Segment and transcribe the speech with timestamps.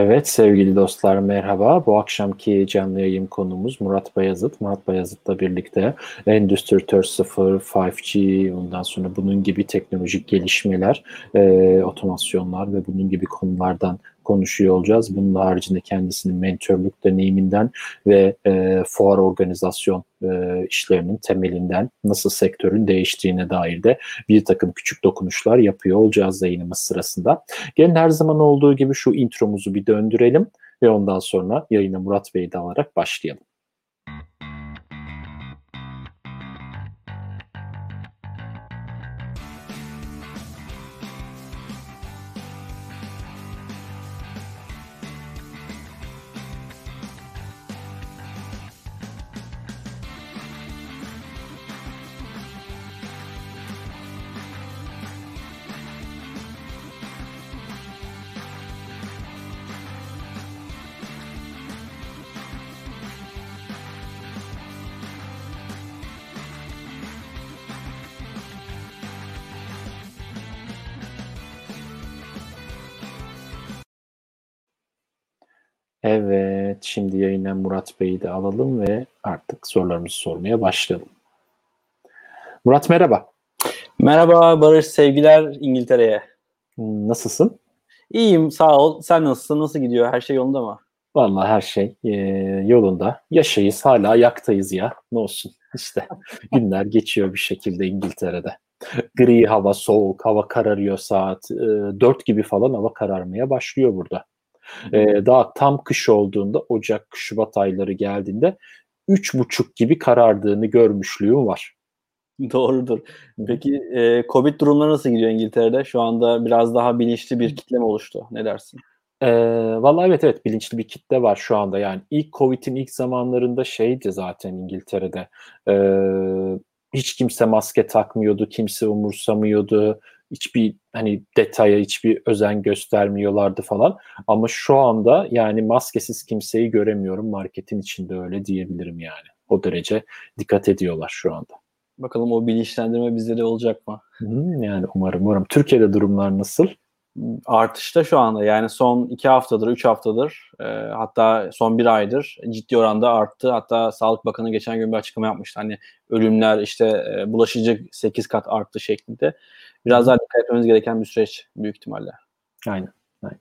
[0.00, 1.86] Evet sevgili dostlar merhaba.
[1.86, 4.60] Bu akşamki canlı yayın konumuz Murat Bayazıt.
[4.60, 5.94] Murat Bayazıt'la birlikte
[6.26, 11.02] Endüstri 4.0, 5G, ondan sonra bunun gibi teknolojik gelişmeler,
[11.34, 11.40] e,
[11.84, 15.16] otomasyonlar ve bunun gibi konulardan konuşuyor olacağız.
[15.16, 17.70] Bunun haricinde kendisinin mentörlük deneyiminden
[18.06, 20.28] ve e, fuar organizasyon e,
[20.70, 27.44] işlerinin temelinden nasıl sektörün değiştiğine dair de bir takım küçük dokunuşlar yapıyor olacağız yayınımız sırasında.
[27.76, 30.46] Gelin her zaman olduğu gibi şu intromuzu bir döndürelim
[30.82, 33.47] ve ondan sonra yayına Murat Bey'i de alarak başlayalım.
[76.10, 81.08] Evet, şimdi yayına Murat Bey'i de alalım ve artık sorularımızı sormaya başlayalım.
[82.64, 83.26] Murat merhaba.
[83.98, 86.22] Merhaba Barış, sevgiler İngiltere'ye.
[86.78, 87.58] Nasılsın?
[88.12, 89.00] İyiyim, sağ ol.
[89.00, 89.60] Sen nasılsın?
[89.60, 90.12] Nasıl gidiyor?
[90.12, 90.80] Her şey yolunda mı?
[91.16, 92.10] Vallahi her şey e,
[92.66, 93.20] yolunda.
[93.30, 94.94] Yaşayız, hala yaktayız ya.
[95.12, 95.52] Ne olsun.
[95.74, 96.06] İşte
[96.52, 98.58] günler geçiyor bir şekilde İngiltere'de.
[99.16, 101.56] Gri hava, soğuk, hava kararıyor saat e,
[102.00, 104.24] 4 gibi falan hava kararmaya başlıyor burada.
[104.92, 108.56] E, daha tam kış olduğunda Ocak, Şubat ayları geldiğinde
[109.08, 111.74] üç buçuk gibi karardığını görmüşlüğüm var.
[112.52, 112.98] Doğrudur.
[113.46, 115.84] Peki e, Covid durumları nasıl gidiyor İngiltere'de?
[115.84, 118.26] Şu anda biraz daha bilinçli bir kitle mi oluştu?
[118.30, 118.80] Ne dersin?
[119.20, 119.28] E,
[119.82, 121.78] vallahi evet evet bilinçli bir kitle var şu anda.
[121.78, 125.28] Yani ilk Covid'in ilk zamanlarında şeydi zaten İngiltere'de.
[125.68, 125.74] E,
[126.94, 133.96] hiç kimse maske takmıyordu, kimse umursamıyordu hiçbir hani detaya hiçbir özen göstermiyorlardı falan.
[134.26, 139.28] Ama şu anda yani maskesiz kimseyi göremiyorum marketin içinde öyle diyebilirim yani.
[139.48, 140.04] O derece
[140.38, 141.54] dikkat ediyorlar şu anda.
[141.98, 144.00] Bakalım o bilinçlendirme bizde de olacak mı?
[144.18, 145.44] Hmm, yani umarım umarım.
[145.48, 146.66] Türkiye'de durumlar nasıl?
[147.46, 150.64] Artışta şu anda yani son iki haftadır, üç haftadır e,
[150.96, 153.50] hatta son bir aydır ciddi oranda arttı.
[153.50, 155.60] Hatta Sağlık Bakanı geçen gün bir açıklama yapmıştı.
[155.60, 155.78] Hani
[156.10, 156.86] ölümler işte
[157.18, 159.36] e, bulaşıcı 8 kat arttı şeklinde
[159.86, 162.10] biraz daha dikkat etmemiz gereken bir süreç büyük ihtimalle.
[162.66, 162.92] Aynen.
[163.22, 163.40] Aynen.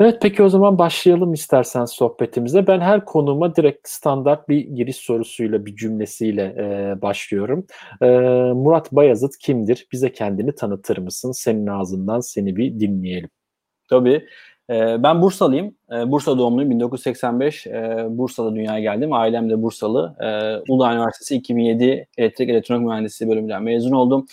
[0.00, 2.66] Evet peki o zaman başlayalım istersen sohbetimize.
[2.66, 7.66] Ben her konuma direkt standart bir giriş sorusuyla, bir cümlesiyle e, başlıyorum.
[8.02, 8.06] E,
[8.54, 9.86] Murat Bayazıt kimdir?
[9.92, 11.32] Bize kendini tanıtır mısın?
[11.32, 13.28] Senin ağzından seni bir dinleyelim.
[13.90, 14.26] Tabii.
[14.70, 15.74] E, ben Bursalıyım.
[15.92, 16.70] E, Bursa doğumluyum.
[16.70, 19.12] 1985 e, Bursa'da dünyaya geldim.
[19.12, 20.16] Ailem de Bursalı.
[20.20, 20.26] E,
[20.72, 24.26] Uludağ Üniversitesi 2007 Elektrik Elektronik Mühendisliği bölümünden mezun oldum.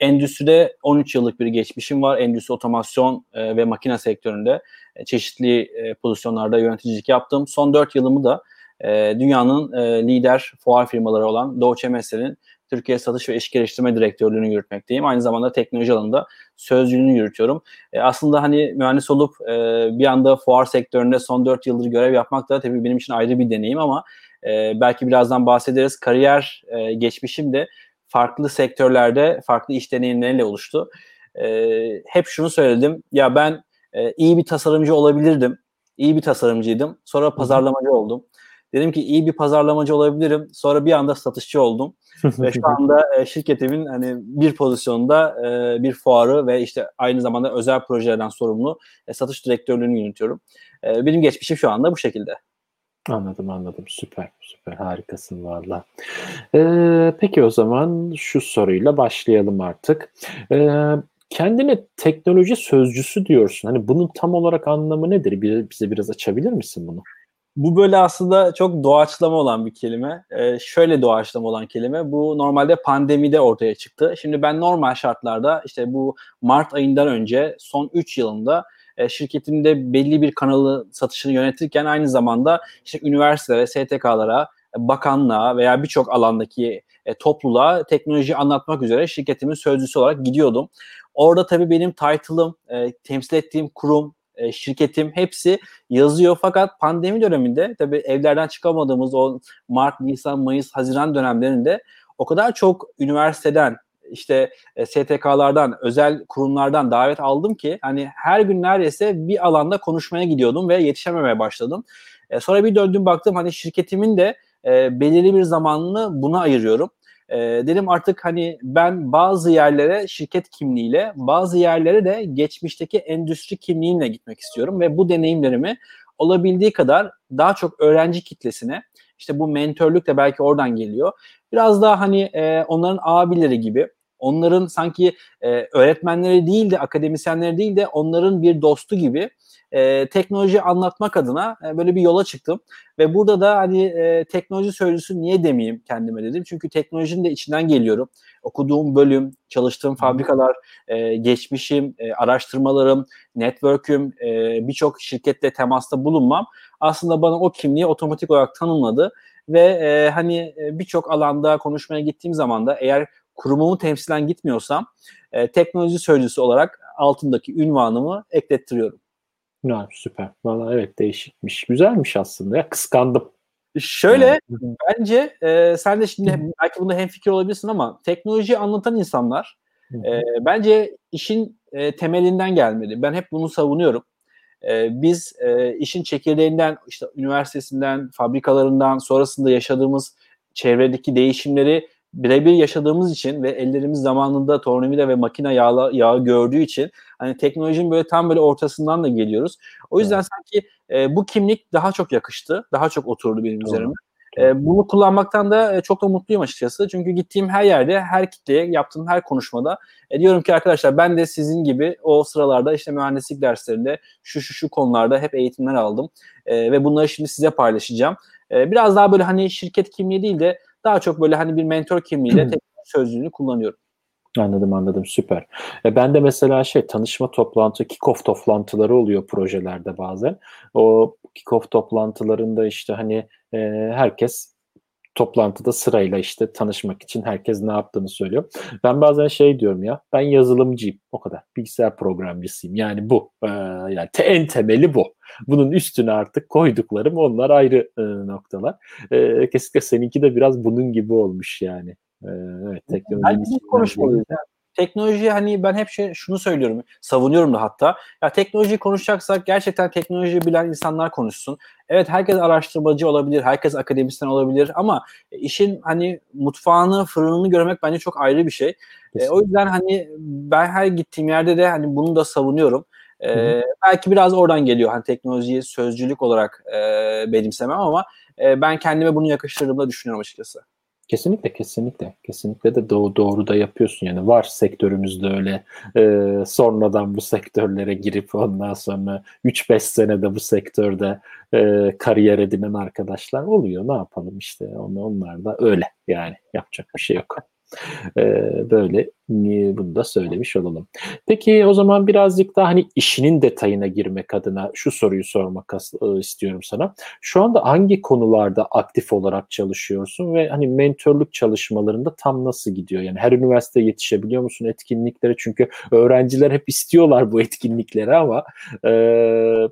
[0.00, 2.18] Endüstride 13 yıllık bir geçmişim var.
[2.18, 4.62] Endüstri otomasyon e, ve makine sektöründe
[4.96, 7.46] e, çeşitli e, pozisyonlarda yöneticilik yaptım.
[7.46, 8.42] Son 4 yılımı da
[8.80, 12.38] e, dünyanın e, lider fuar firmaları olan Doğu Mesle'nin
[12.70, 15.06] Türkiye Satış ve İş Geliştirme Direktörlüğünü yürütmekteyim.
[15.06, 17.62] Aynı zamanda teknoloji alanında sözcülüğünü yürütüyorum.
[17.92, 22.48] E, aslında hani mühendis olup e, bir anda fuar sektöründe son 4 yıldır görev yapmak
[22.48, 24.04] da tabii benim için ayrı bir deneyim ama
[24.46, 26.00] e, belki birazdan bahsederiz.
[26.00, 27.68] Kariyer e, geçmişim de
[28.10, 30.90] farklı sektörlerde farklı iş deneyimleriyle oluştu.
[31.34, 33.02] E, hep şunu söyledim.
[33.12, 33.62] Ya ben
[33.92, 35.58] e, iyi bir tasarımcı olabilirdim.
[35.96, 36.98] İyi bir tasarımcıydım.
[37.04, 38.24] Sonra pazarlamacı oldum.
[38.74, 40.48] Dedim ki iyi bir pazarlamacı olabilirim.
[40.52, 41.94] Sonra bir anda satışçı oldum.
[42.24, 47.52] ve şu anda e, şirketimin hani bir pozisyonda e, bir fuarı ve işte aynı zamanda
[47.52, 50.40] özel projelerden sorumlu e, satış direktörlüğünü yönetiyorum.
[50.84, 52.34] E, benim geçmişim şu anda bu şekilde.
[53.08, 53.84] Anladım anladım.
[53.88, 55.84] Süper süper harikasın valla.
[56.54, 60.12] Ee, peki o zaman şu soruyla başlayalım artık.
[60.52, 60.92] Ee,
[61.30, 63.68] kendine teknoloji sözcüsü diyorsun.
[63.68, 65.42] Hani bunun tam olarak anlamı nedir?
[65.42, 67.02] Bir, bize biraz açabilir misin bunu?
[67.56, 70.24] Bu böyle aslında çok doğaçlama olan bir kelime.
[70.30, 72.12] Ee, şöyle doğaçlama olan kelime.
[72.12, 74.14] Bu normalde pandemide ortaya çıktı.
[74.20, 78.64] Şimdi ben normal şartlarda işte bu Mart ayından önce son 3 yılında
[79.00, 86.12] e, şirketimde belli bir kanalı satışını yönetirken aynı zamanda işte üniversitelere, STK'lara, bakanlığa veya birçok
[86.12, 90.68] alandaki e, topluluğa teknoloji anlatmak üzere şirketimin sözcüsü olarak gidiyordum.
[91.14, 95.58] Orada tabii benim title'ım, e, temsil ettiğim kurum, e, şirketim hepsi
[95.90, 101.82] yazıyor fakat pandemi döneminde tabii evlerden çıkamadığımız o Mart, Nisan, Mayıs, Haziran dönemlerinde
[102.18, 103.76] o kadar çok üniversiteden
[104.10, 110.24] işte e, STK'lardan, özel kurumlardan davet aldım ki hani her gün neredeyse bir alanda konuşmaya
[110.24, 111.84] gidiyordum ve yetişememeye başladım.
[112.30, 116.90] E, sonra bir döndüm baktım hani şirketimin de e, belirli bir zamanını buna ayırıyorum.
[117.66, 124.40] Dedim artık hani ben bazı yerlere şirket kimliğiyle, bazı yerlere de geçmişteki endüstri kimliğimle gitmek
[124.40, 125.78] istiyorum ve bu deneyimlerimi
[126.18, 128.82] olabildiği kadar daha çok öğrenci kitlesine
[129.20, 131.12] işte bu mentörlük de belki oradan geliyor.
[131.52, 133.88] Biraz daha hani e, onların abileri gibi
[134.20, 139.30] onların sanki e, öğretmenleri değil de akademisyenleri değil de onların bir dostu gibi
[139.72, 142.60] e, teknoloji anlatmak adına e, böyle bir yola çıktım.
[142.98, 146.44] Ve burada da hani e, teknoloji sözcüsü niye demeyeyim kendime dedim.
[146.46, 148.08] Çünkü teknolojinin de içinden geliyorum.
[148.42, 150.56] Okuduğum bölüm, çalıştığım fabrikalar,
[150.88, 153.06] e, geçmişim, e, araştırmalarım,
[153.36, 156.46] network'üm, e, birçok şirkette temasta bulunmam
[156.80, 159.12] aslında bana o kimliği otomatik olarak tanımladı.
[159.48, 163.06] Ve e, hani birçok alanda konuşmaya gittiğim zaman da eğer
[163.40, 164.86] kurumumu temsilen gitmiyorsam
[165.32, 169.00] e, teknoloji sözcüsü olarak altındaki ünvanımı eklettiriyorum.
[169.64, 170.28] Ya, süper.
[170.44, 171.64] Valla evet değişikmiş.
[171.64, 172.68] Güzelmiş aslında ya.
[172.68, 173.32] Kıskandım.
[173.78, 174.76] Şöyle yani.
[174.88, 179.58] bence e, sen de şimdi belki bunda hemfikir olabilirsin ama teknolojiyi anlatan insanlar
[179.94, 183.02] e, bence işin e, temelinden gelmeli.
[183.02, 184.02] Ben hep bunu savunuyorum.
[184.68, 190.16] E, biz e, işin çekirdeğinden işte üniversitesinden, fabrikalarından sonrasında yaşadığımız
[190.54, 196.90] çevredeki değişimleri birebir yaşadığımız için ve ellerimiz zamanında tornavida ve makine yağı, yağı gördüğü için
[197.18, 199.56] hani teknolojinin böyle tam böyle ortasından da geliyoruz.
[199.90, 200.26] O yüzden evet.
[200.30, 202.64] sanki e, bu kimlik daha çok yakıştı.
[202.72, 203.68] Daha çok oturdu benim Doğru.
[203.68, 203.92] üzerime.
[204.38, 206.88] E, bunu kullanmaktan da e, çok da mutluyum açıkçası.
[206.88, 209.78] Çünkü gittiğim her yerde, her kitleye, yaptığım her konuşmada
[210.10, 214.54] e, diyorum ki arkadaşlar ben de sizin gibi o sıralarda işte mühendislik derslerinde şu şu
[214.54, 216.08] şu konularda hep eğitimler aldım.
[216.46, 218.16] E, ve bunları şimdi size paylaşacağım.
[218.50, 222.00] E, biraz daha böyle hani şirket kimliği değil de daha çok böyle hani bir mentor
[222.00, 223.78] kimliğiyle teknoloji sözlüğünü kullanıyorum.
[224.38, 225.46] Anladım anladım süper.
[225.84, 230.38] E ben de mesela şey tanışma toplantı, kick-off toplantıları oluyor projelerde bazen.
[230.74, 233.58] O kick-off toplantılarında işte hani e,
[233.94, 234.54] herkes
[235.14, 238.44] toplantıda sırayla işte tanışmak için herkes ne yaptığını söylüyor.
[238.84, 243.48] Ben bazen şey diyorum ya ben yazılımcıyım o kadar bilgisayar programcısıyım yani bu ee,
[243.92, 245.14] yani te, en temeli bu.
[245.46, 248.74] Bunun üstüne artık koyduklarım onlar ayrı e, noktalar.
[249.10, 251.90] E, kesinlikle seninki de biraz bunun gibi olmuş yani.
[252.24, 252.30] E,
[252.70, 254.24] evet teknolojinin konuşmalıyız.
[254.80, 257.96] Teknoloji hani ben hep şey, şunu söylüyorum, savunuyorum da hatta.
[258.22, 261.58] Ya teknoloji konuşacaksak gerçekten teknoloji bilen insanlar konuşsun.
[261.88, 268.20] Evet herkes araştırmacı olabilir, herkes akademisyen olabilir ama işin hani mutfağını, fırınını görmek bence çok
[268.20, 268.74] ayrı bir şey.
[269.16, 272.84] E, o yüzden hani ben her gittiğim yerde de hani bunu da savunuyorum.
[273.24, 276.78] E, belki biraz oradan geliyor hani teknolojiyi sözcülük olarak e,
[277.32, 278.04] benimsemem ama
[278.38, 280.60] e, ben kendime bunu yakıştırdığımda düşünüyorum açıkçası.
[281.10, 282.14] Kesinlikle kesinlikle.
[282.22, 284.26] Kesinlikle de doğru, doğru da yapıyorsun yani.
[284.26, 285.64] Var sektörümüzde öyle.
[285.96, 291.20] E, sonradan bu sektörlere girip ondan sonra 3-5 senede bu sektörde
[291.54, 293.88] e, kariyer edinen arkadaşlar oluyor.
[293.88, 294.64] Ne yapalım işte?
[294.64, 296.34] Onu, onlar da öyle yani.
[296.54, 297.36] Yapacak bir şey yok.
[298.18, 300.88] Ee, böyle bunu da söylemiş olalım.
[301.26, 306.62] Peki o zaman birazcık daha hani işinin detayına girmek adına şu soruyu sormak e, istiyorum
[306.62, 306.94] sana.
[307.20, 313.02] Şu anda hangi konularda aktif olarak çalışıyorsun ve hani mentorluk çalışmalarında tam nasıl gidiyor?
[313.02, 315.34] Yani her üniversite yetişebiliyor musun etkinliklere?
[315.38, 318.44] Çünkü öğrenciler hep istiyorlar bu etkinlikleri ama
[318.84, 318.90] e,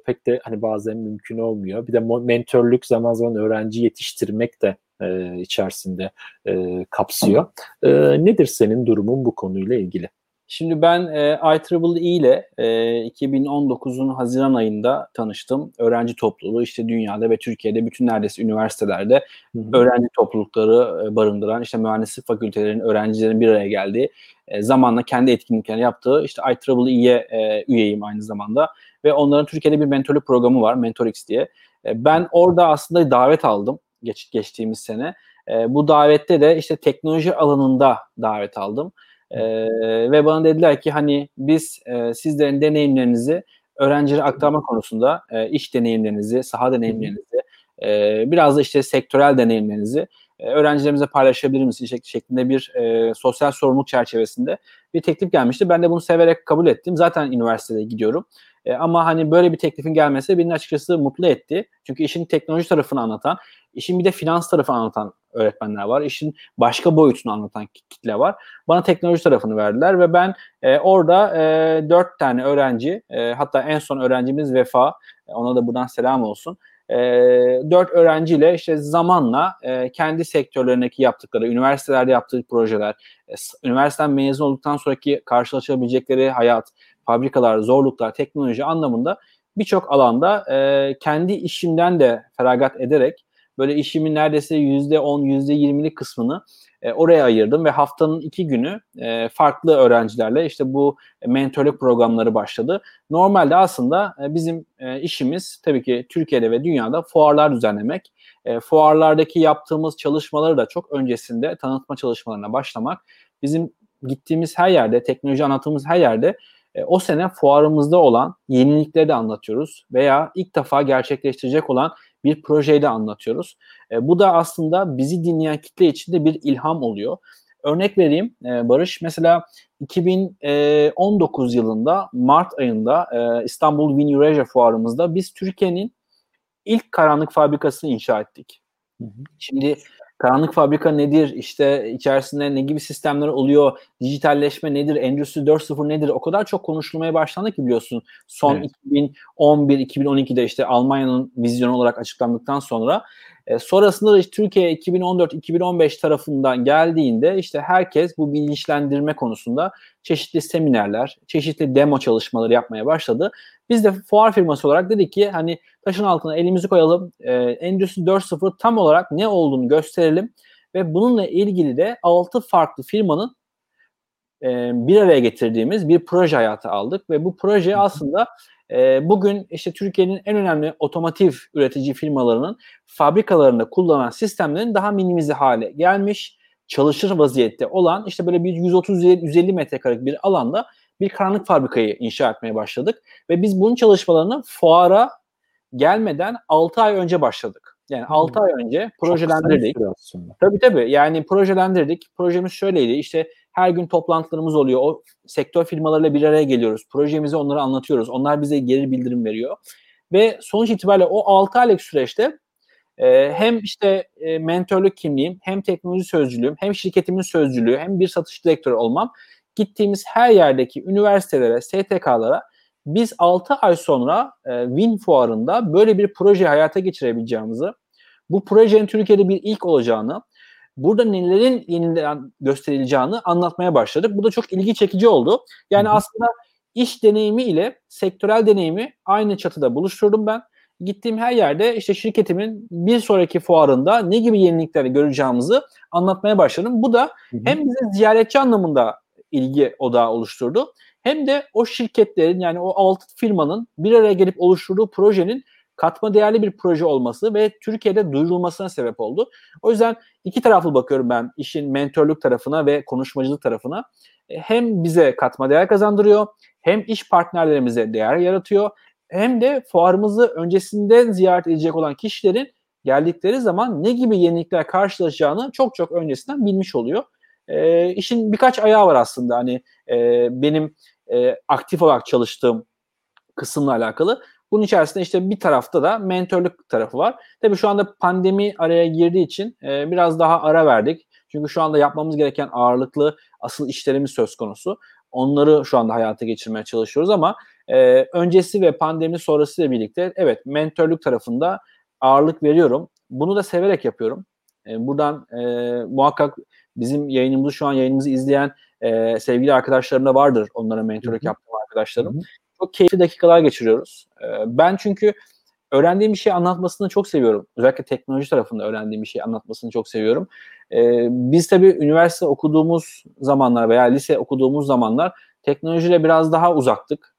[0.07, 1.87] pek de hani bazen mümkün olmuyor.
[1.87, 6.11] Bir de mentorluk zaman zaman öğrenci yetiştirmek de e, içerisinde
[6.47, 7.47] e, kapsıyor.
[7.83, 7.91] E,
[8.25, 10.09] nedir senin durumun bu konuyla ilgili?
[10.51, 12.65] Şimdi ben e, IEEE ile e,
[13.09, 15.73] 2019'un Haziran ayında tanıştım.
[15.79, 19.25] Öğrenci topluluğu işte dünyada ve Türkiye'de bütün neredeyse üniversitelerde
[19.55, 19.65] Hı-hı.
[19.73, 24.11] öğrenci toplulukları e, barındıran işte mühendislik fakültelerinin öğrencilerin bir araya geldiği
[24.49, 28.69] e, zamanla kendi etkinliklerini yaptığı işte IEEE'ye e, üyeyim aynı zamanda
[29.05, 31.49] ve onların Türkiye'de bir mentorluk programı var MentorX diye.
[31.85, 35.15] E, ben orada aslında davet aldım geç, geçtiğimiz sene.
[35.49, 38.93] E, bu davette de işte teknoloji alanında davet aldım.
[39.31, 39.41] E,
[40.11, 43.43] ve bana dediler ki hani biz e, sizlerin deneyimlerinizi
[43.77, 47.43] öğrencilere aktarma konusunda e, iş deneyimlerinizi, saha deneyimlerinizi,
[47.83, 50.07] e, biraz da işte sektörel deneyimlerinizi
[50.39, 54.59] e, öğrencilerimize paylaşabilir misiniz şeklinde bir e, sosyal sorumluluk çerçevesinde
[54.95, 55.69] bir teklif gelmişti.
[55.69, 56.97] Ben de bunu severek kabul ettim.
[56.97, 58.25] Zaten üniversitede gidiyorum.
[58.65, 61.69] E, ama hani böyle bir teklifin gelmesi beni açıkçası mutlu etti.
[61.85, 63.39] Çünkü işin teknoloji tarafını anlatan,
[63.75, 66.03] işin bir de finans tarafını anlatan öğretmenler var.
[66.03, 68.35] İşin başka boyutunu anlatan kitle var.
[68.69, 73.79] Bana teknoloji tarafını verdiler ve ben e, orada e, dört tane öğrenci, e, hatta en
[73.79, 74.95] son öğrencimiz Vefa,
[75.29, 76.59] e, ona da buradan selam olsun.
[76.91, 76.97] e,
[77.71, 82.95] 4 öğrenciyle işte zamanla e, kendi sektörlerindeki yaptıkları, üniversitelerde yaptığı projeler,
[83.29, 83.35] e,
[83.65, 86.69] üniversiteden mezun olduktan sonraki karşılaşabilecekleri hayat,
[87.09, 89.19] fabrikalar, zorluklar, teknoloji anlamında
[89.57, 93.25] birçok alanda e, kendi işimden de feragat ederek
[93.59, 96.43] böyle işimin neredeyse %10, %20'lik kısmını
[96.83, 100.97] e, oraya ayırdım ve haftanın iki günü e, farklı öğrencilerle işte bu
[101.27, 102.83] mentorluk programları başladı.
[103.11, 108.13] Normalde aslında e, bizim e, işimiz tabii ki Türkiye'de ve dünyada fuarlar düzenlemek.
[108.45, 113.05] E, fuarlardaki yaptığımız çalışmaları da çok öncesinde tanıtma çalışmalarına başlamak.
[113.43, 113.73] Bizim
[114.07, 116.37] gittiğimiz her yerde, teknoloji anlattığımız her yerde
[116.79, 121.93] e, o sene fuarımızda olan yenilikleri de anlatıyoruz veya ilk defa gerçekleştirecek olan
[122.25, 123.57] bir projeyi de anlatıyoruz.
[123.93, 127.17] E, bu da aslında bizi dinleyen kitle için de bir ilham oluyor.
[127.65, 129.03] Örnek vereyim e, Barış.
[129.03, 129.45] Mesela
[129.81, 135.93] 2019 yılında Mart ayında e, İstanbul Win Eurasia fuarımızda biz Türkiye'nin
[136.65, 138.63] ilk karanlık fabrikasını inşa ettik.
[139.01, 139.25] Hı hı.
[139.39, 139.79] Şimdi
[140.19, 141.35] Karanlık fabrika nedir?
[141.35, 143.79] İşte içerisinde ne gibi sistemler oluyor?
[144.01, 144.97] Dijitalleşme nedir?
[144.97, 146.09] Endüstri 4.0 nedir?
[146.09, 148.03] O kadar çok konuşulmaya başlandı ki biliyorsun.
[148.27, 148.71] Son evet.
[149.39, 153.05] 2011-2012'de işte Almanya'nın vizyonu olarak açıklandıktan sonra
[153.47, 159.73] e, sonrasında da işte Türkiye 2014-2015 tarafından geldiğinde işte herkes bu bilinçlendirme konusunda
[160.03, 163.31] çeşitli seminerler, çeşitli demo çalışmaları yapmaya başladı.
[163.69, 168.59] Biz de fuar firması olarak dedik ki hani taşın altına elimizi koyalım, e, Endüstri 4.0
[168.59, 170.33] tam olarak ne olduğunu gösterelim
[170.75, 173.37] ve bununla ilgili de 6 farklı firmanın
[174.43, 178.29] e, bir araya getirdiğimiz bir proje hayata aldık ve bu proje aslında
[178.71, 185.71] e, bugün işte Türkiye'nin en önemli otomotiv üretici firmalarının fabrikalarında kullanılan sistemlerin daha minimize hale
[185.71, 190.67] gelmiş, çalışır vaziyette olan işte böyle bir 130-150 metrekarelik bir alanda
[191.01, 193.03] bir karanlık fabrikayı inşa etmeye başladık.
[193.31, 195.11] Ve biz bunun çalışmalarını fuara
[195.77, 197.79] gelmeden 6 ay önce başladık.
[197.91, 198.15] Yani hmm.
[198.15, 199.77] 6 ay önce projelendirdik.
[200.41, 200.91] Tabii tabii.
[200.91, 202.07] Yani projelendirdik.
[202.17, 202.93] Projemiz şöyleydi.
[202.93, 204.81] İşte her gün toplantılarımız oluyor.
[204.83, 206.83] O sektör firmalarıyla bir araya geliyoruz.
[206.93, 208.11] Projemizi onlara anlatıyoruz.
[208.11, 209.57] Onlar bize geri bildirim veriyor.
[210.13, 212.39] Ve sonuç itibariyle o 6 aylık süreçte
[212.99, 218.45] e, hem işte e, mentörlük kimliğim, hem teknoloji sözcülüğüm, hem şirketimin sözcülüğü, hem bir satış
[218.45, 219.13] direktörü olmam
[219.59, 222.43] gittiğimiz her yerdeki üniversitelere, STK'lara
[222.87, 227.67] biz 6 ay sonra e, Win fuarında böyle bir proje hayata geçirebileceğimizi,
[228.31, 230.23] bu projenin Türkiye'de bir ilk olacağını,
[230.77, 234.11] burada nelerin yeniden gösterileceğini anlatmaya başladık.
[234.15, 235.41] Bu da çok ilgi çekici oldu.
[235.71, 235.97] Yani Hı-hı.
[235.97, 236.27] aslında
[236.75, 240.43] iş deneyimi ile sektörel deneyimi aynı çatıda buluşturdum ben.
[240.81, 245.61] Gittiğim her yerde işte şirketimin bir sonraki fuarında ne gibi yenilikleri göreceğimizi
[245.93, 246.83] anlatmaya başladım.
[246.83, 247.11] Bu da
[247.45, 248.95] hem bize ziyaretçi anlamında
[249.31, 250.73] ilgi odağı oluşturdu.
[251.03, 255.45] Hem de o şirketlerin yani o alt firmanın bir araya gelip oluşturduğu projenin
[255.77, 259.31] katma değerli bir proje olması ve Türkiye'de duyurulmasına sebep oldu.
[259.63, 263.85] O yüzden iki taraflı bakıyorum ben işin mentorluk tarafına ve konuşmacılık tarafına.
[264.29, 266.27] Hem bize katma değer kazandırıyor,
[266.61, 268.71] hem iş partnerlerimize değer yaratıyor,
[269.09, 272.49] hem de fuarımızı öncesinden ziyaret edecek olan kişilerin
[272.85, 277.05] geldikleri zaman ne gibi yenilikler karşılaşacağını çok çok öncesinden bilmiş oluyor.
[277.49, 280.75] E, işin birkaç ayağı var aslında hani e, benim
[281.13, 282.67] e, aktif olarak çalıştığım
[283.37, 284.23] kısımla alakalı.
[284.51, 287.15] Bunun içerisinde işte bir tarafta da mentorluk tarafı var.
[287.43, 291.09] Tabii şu anda pandemi araya girdiği için e, biraz daha ara verdik.
[291.29, 294.79] Çünkü şu anda yapmamız gereken ağırlıklı asıl işlerimiz söz konusu.
[295.11, 297.37] Onları şu anda hayata geçirmeye çalışıyoruz ama
[297.69, 301.59] e, öncesi ve pandemi sonrası ile birlikte evet mentorluk tarafında
[302.01, 302.89] ağırlık veriyorum.
[303.11, 304.27] Bunu da severek yapıyorum.
[304.67, 305.43] E, buradan e,
[305.85, 306.37] muhakkak
[306.81, 310.49] bizim yayınımızı şu an yayınımızı izleyen e, sevgili arkadaşlarım da vardır.
[310.55, 312.15] Onlara mentorluk yaptığım arkadaşlarım.
[312.15, 312.23] Hı-hı.
[312.59, 314.09] Çok keyifli dakikalar geçiriyoruz.
[314.23, 315.13] E, ben çünkü
[315.73, 317.47] öğrendiğim bir şey anlatmasını çok seviyorum.
[317.57, 320.29] Özellikle teknoloji tarafında öğrendiğim bir şey anlatmasını çok seviyorum.
[320.73, 327.15] E, biz tabii üniversite okuduğumuz zamanlar veya lise okuduğumuz zamanlar teknolojiyle biraz daha uzaktık.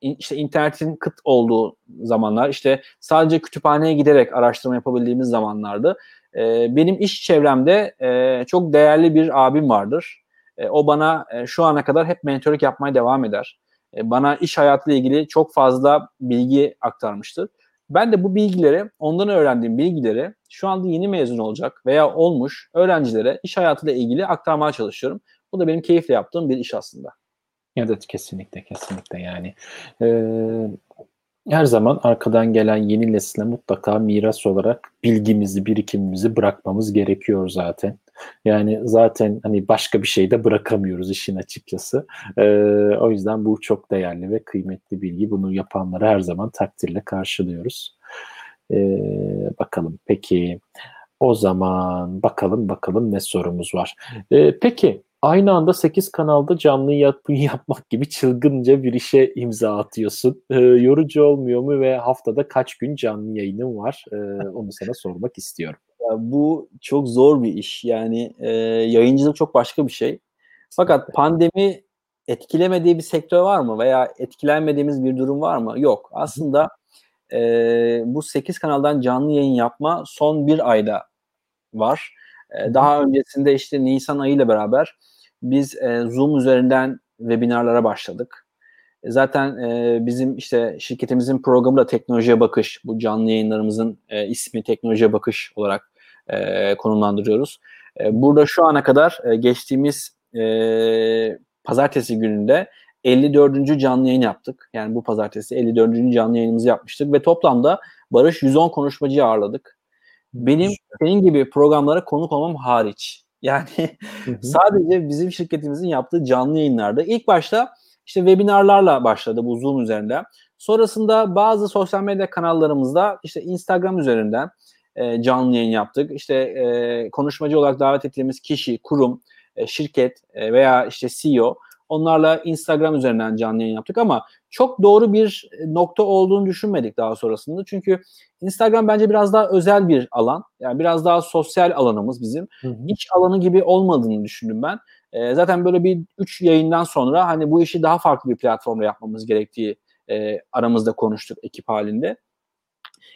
[0.00, 5.96] İşte internetin kıt olduğu zamanlar, işte sadece kütüphaneye giderek araştırma yapabildiğimiz zamanlardı.
[6.36, 10.24] E, benim iş çevremde e, çok değerli bir abim vardır.
[10.58, 13.58] E, o bana e, şu ana kadar hep mentorluk yapmaya devam eder.
[13.96, 17.48] E, bana iş hayatıyla ilgili çok fazla bilgi aktarmıştır.
[17.90, 23.40] Ben de bu bilgileri, ondan öğrendiğim bilgileri şu anda yeni mezun olacak veya olmuş öğrencilere
[23.42, 25.20] iş hayatıyla ilgili aktarmaya çalışıyorum.
[25.52, 27.08] Bu da benim keyifle yaptığım bir iş aslında.
[27.76, 29.54] Evet kesinlikle kesinlikle yani.
[30.02, 30.68] Ee,
[31.50, 37.98] her zaman arkadan gelen yeni nesile mutlaka miras olarak bilgimizi, birikimimizi bırakmamız gerekiyor zaten.
[38.44, 42.06] Yani zaten hani başka bir şey de bırakamıyoruz işin açıkçası.
[42.38, 42.42] Ee,
[43.00, 45.30] o yüzden bu çok değerli ve kıymetli bilgi.
[45.30, 47.98] Bunu yapanları her zaman takdirle karşılıyoruz.
[48.70, 48.76] E,
[49.58, 50.60] bakalım peki
[51.20, 53.94] o zaman bakalım bakalım ne sorumuz var.
[54.30, 60.42] E, peki aynı anda 8 kanalda canlı yayın yapmak gibi çılgınca bir işe imza atıyorsun.
[60.50, 64.04] E, yorucu olmuyor mu ve haftada kaç gün canlı yayının var?
[64.12, 64.16] E,
[64.48, 65.78] onu sana sormak istiyorum.
[66.00, 67.84] Ya bu çok zor bir iş.
[67.84, 70.18] Yani e, yayıncılık çok başka bir şey.
[70.70, 71.82] Fakat pandemi
[72.28, 75.80] etkilemediği bir sektör var mı veya etkilenmediğimiz bir durum var mı?
[75.80, 76.10] Yok.
[76.12, 76.68] Aslında
[77.32, 77.38] e,
[78.04, 81.02] bu 8 kanaldan canlı yayın yapma son bir ayda
[81.74, 82.14] var.
[82.50, 84.94] E, daha öncesinde işte Nisan ayı ile beraber
[85.50, 88.46] biz e, Zoom üzerinden webinarlara başladık.
[89.02, 92.80] E, zaten e, bizim işte şirketimizin programı da Teknolojiye Bakış.
[92.84, 95.92] Bu canlı yayınlarımızın e, ismi Teknolojiye Bakış olarak
[96.28, 97.60] e, konumlandırıyoruz.
[98.00, 102.70] E, burada şu ana kadar e, geçtiğimiz e, pazartesi gününde
[103.04, 103.80] 54.
[103.80, 104.70] canlı yayın yaptık.
[104.72, 106.12] Yani bu pazartesi 54.
[106.12, 109.78] canlı yayınımızı yapmıştık ve toplamda Barış 110 konuşmacıyı ağırladık.
[110.34, 113.23] Benim senin gibi programlara konuk olmam hariç.
[113.44, 113.68] Yani
[114.42, 117.74] sadece bizim şirketimizin yaptığı canlı yayınlarda ilk başta
[118.06, 120.22] işte webinarlarla başladı bu Zoom üzerinde.
[120.58, 124.50] Sonrasında bazı sosyal medya kanallarımızda işte Instagram üzerinden
[124.96, 126.10] e, canlı yayın yaptık.
[126.14, 129.20] İşte e, konuşmacı olarak davet ettiğimiz kişi, kurum,
[129.56, 131.56] e, şirket e, veya işte CEO
[131.88, 137.62] onlarla Instagram üzerinden canlı yayın yaptık ama çok doğru bir nokta olduğunu düşünmedik daha sonrasında.
[137.66, 138.02] Çünkü
[138.40, 140.44] Instagram bence biraz daha özel bir alan.
[140.60, 142.48] Yani biraz daha sosyal alanımız bizim.
[142.60, 142.76] Hı hı.
[142.88, 144.78] İç alanı gibi olmadığını düşündüm ben.
[145.12, 149.26] E, zaten böyle bir üç yayından sonra hani bu işi daha farklı bir platformda yapmamız
[149.26, 149.76] gerektiği
[150.10, 152.16] e, aramızda konuştuk ekip halinde.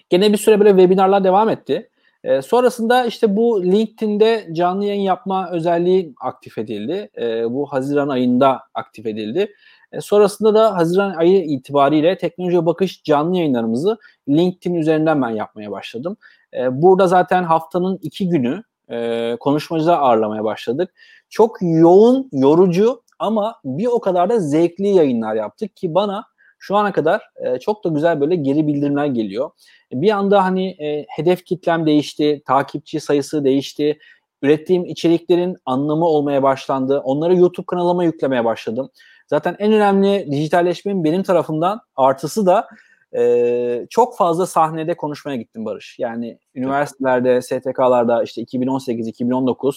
[0.08, 1.90] Gene bir süre böyle webinarlar devam etti.
[2.24, 7.10] E, sonrasında işte bu LinkedIn'de canlı yayın yapma özelliği aktif edildi.
[7.20, 9.54] E, bu Haziran ayında aktif edildi.
[9.92, 16.16] E, sonrasında da Haziran ayı itibariyle teknoloji bakış canlı yayınlarımızı LinkedIn üzerinden ben yapmaya başladım.
[16.54, 20.94] E, burada zaten haftanın iki günü e, konuşmacılar ağırlamaya başladık.
[21.28, 26.24] Çok yoğun, yorucu ama bir o kadar da zevkli yayınlar yaptık ki bana
[26.58, 29.50] şu ana kadar e, çok da güzel böyle geri bildirimler geliyor.
[29.92, 33.98] Bir anda hani e, hedef kitlem değişti, takipçi sayısı değişti,
[34.42, 36.98] ürettiğim içeriklerin anlamı olmaya başlandı.
[36.98, 38.90] Onları YouTube kanalıma yüklemeye başladım.
[39.26, 42.68] Zaten en önemli dijitalleşmenin benim tarafından artısı da
[43.16, 45.98] e, çok fazla sahnede konuşmaya gittim Barış.
[45.98, 49.76] Yani üniversitelerde, STK'larda işte 2018-2019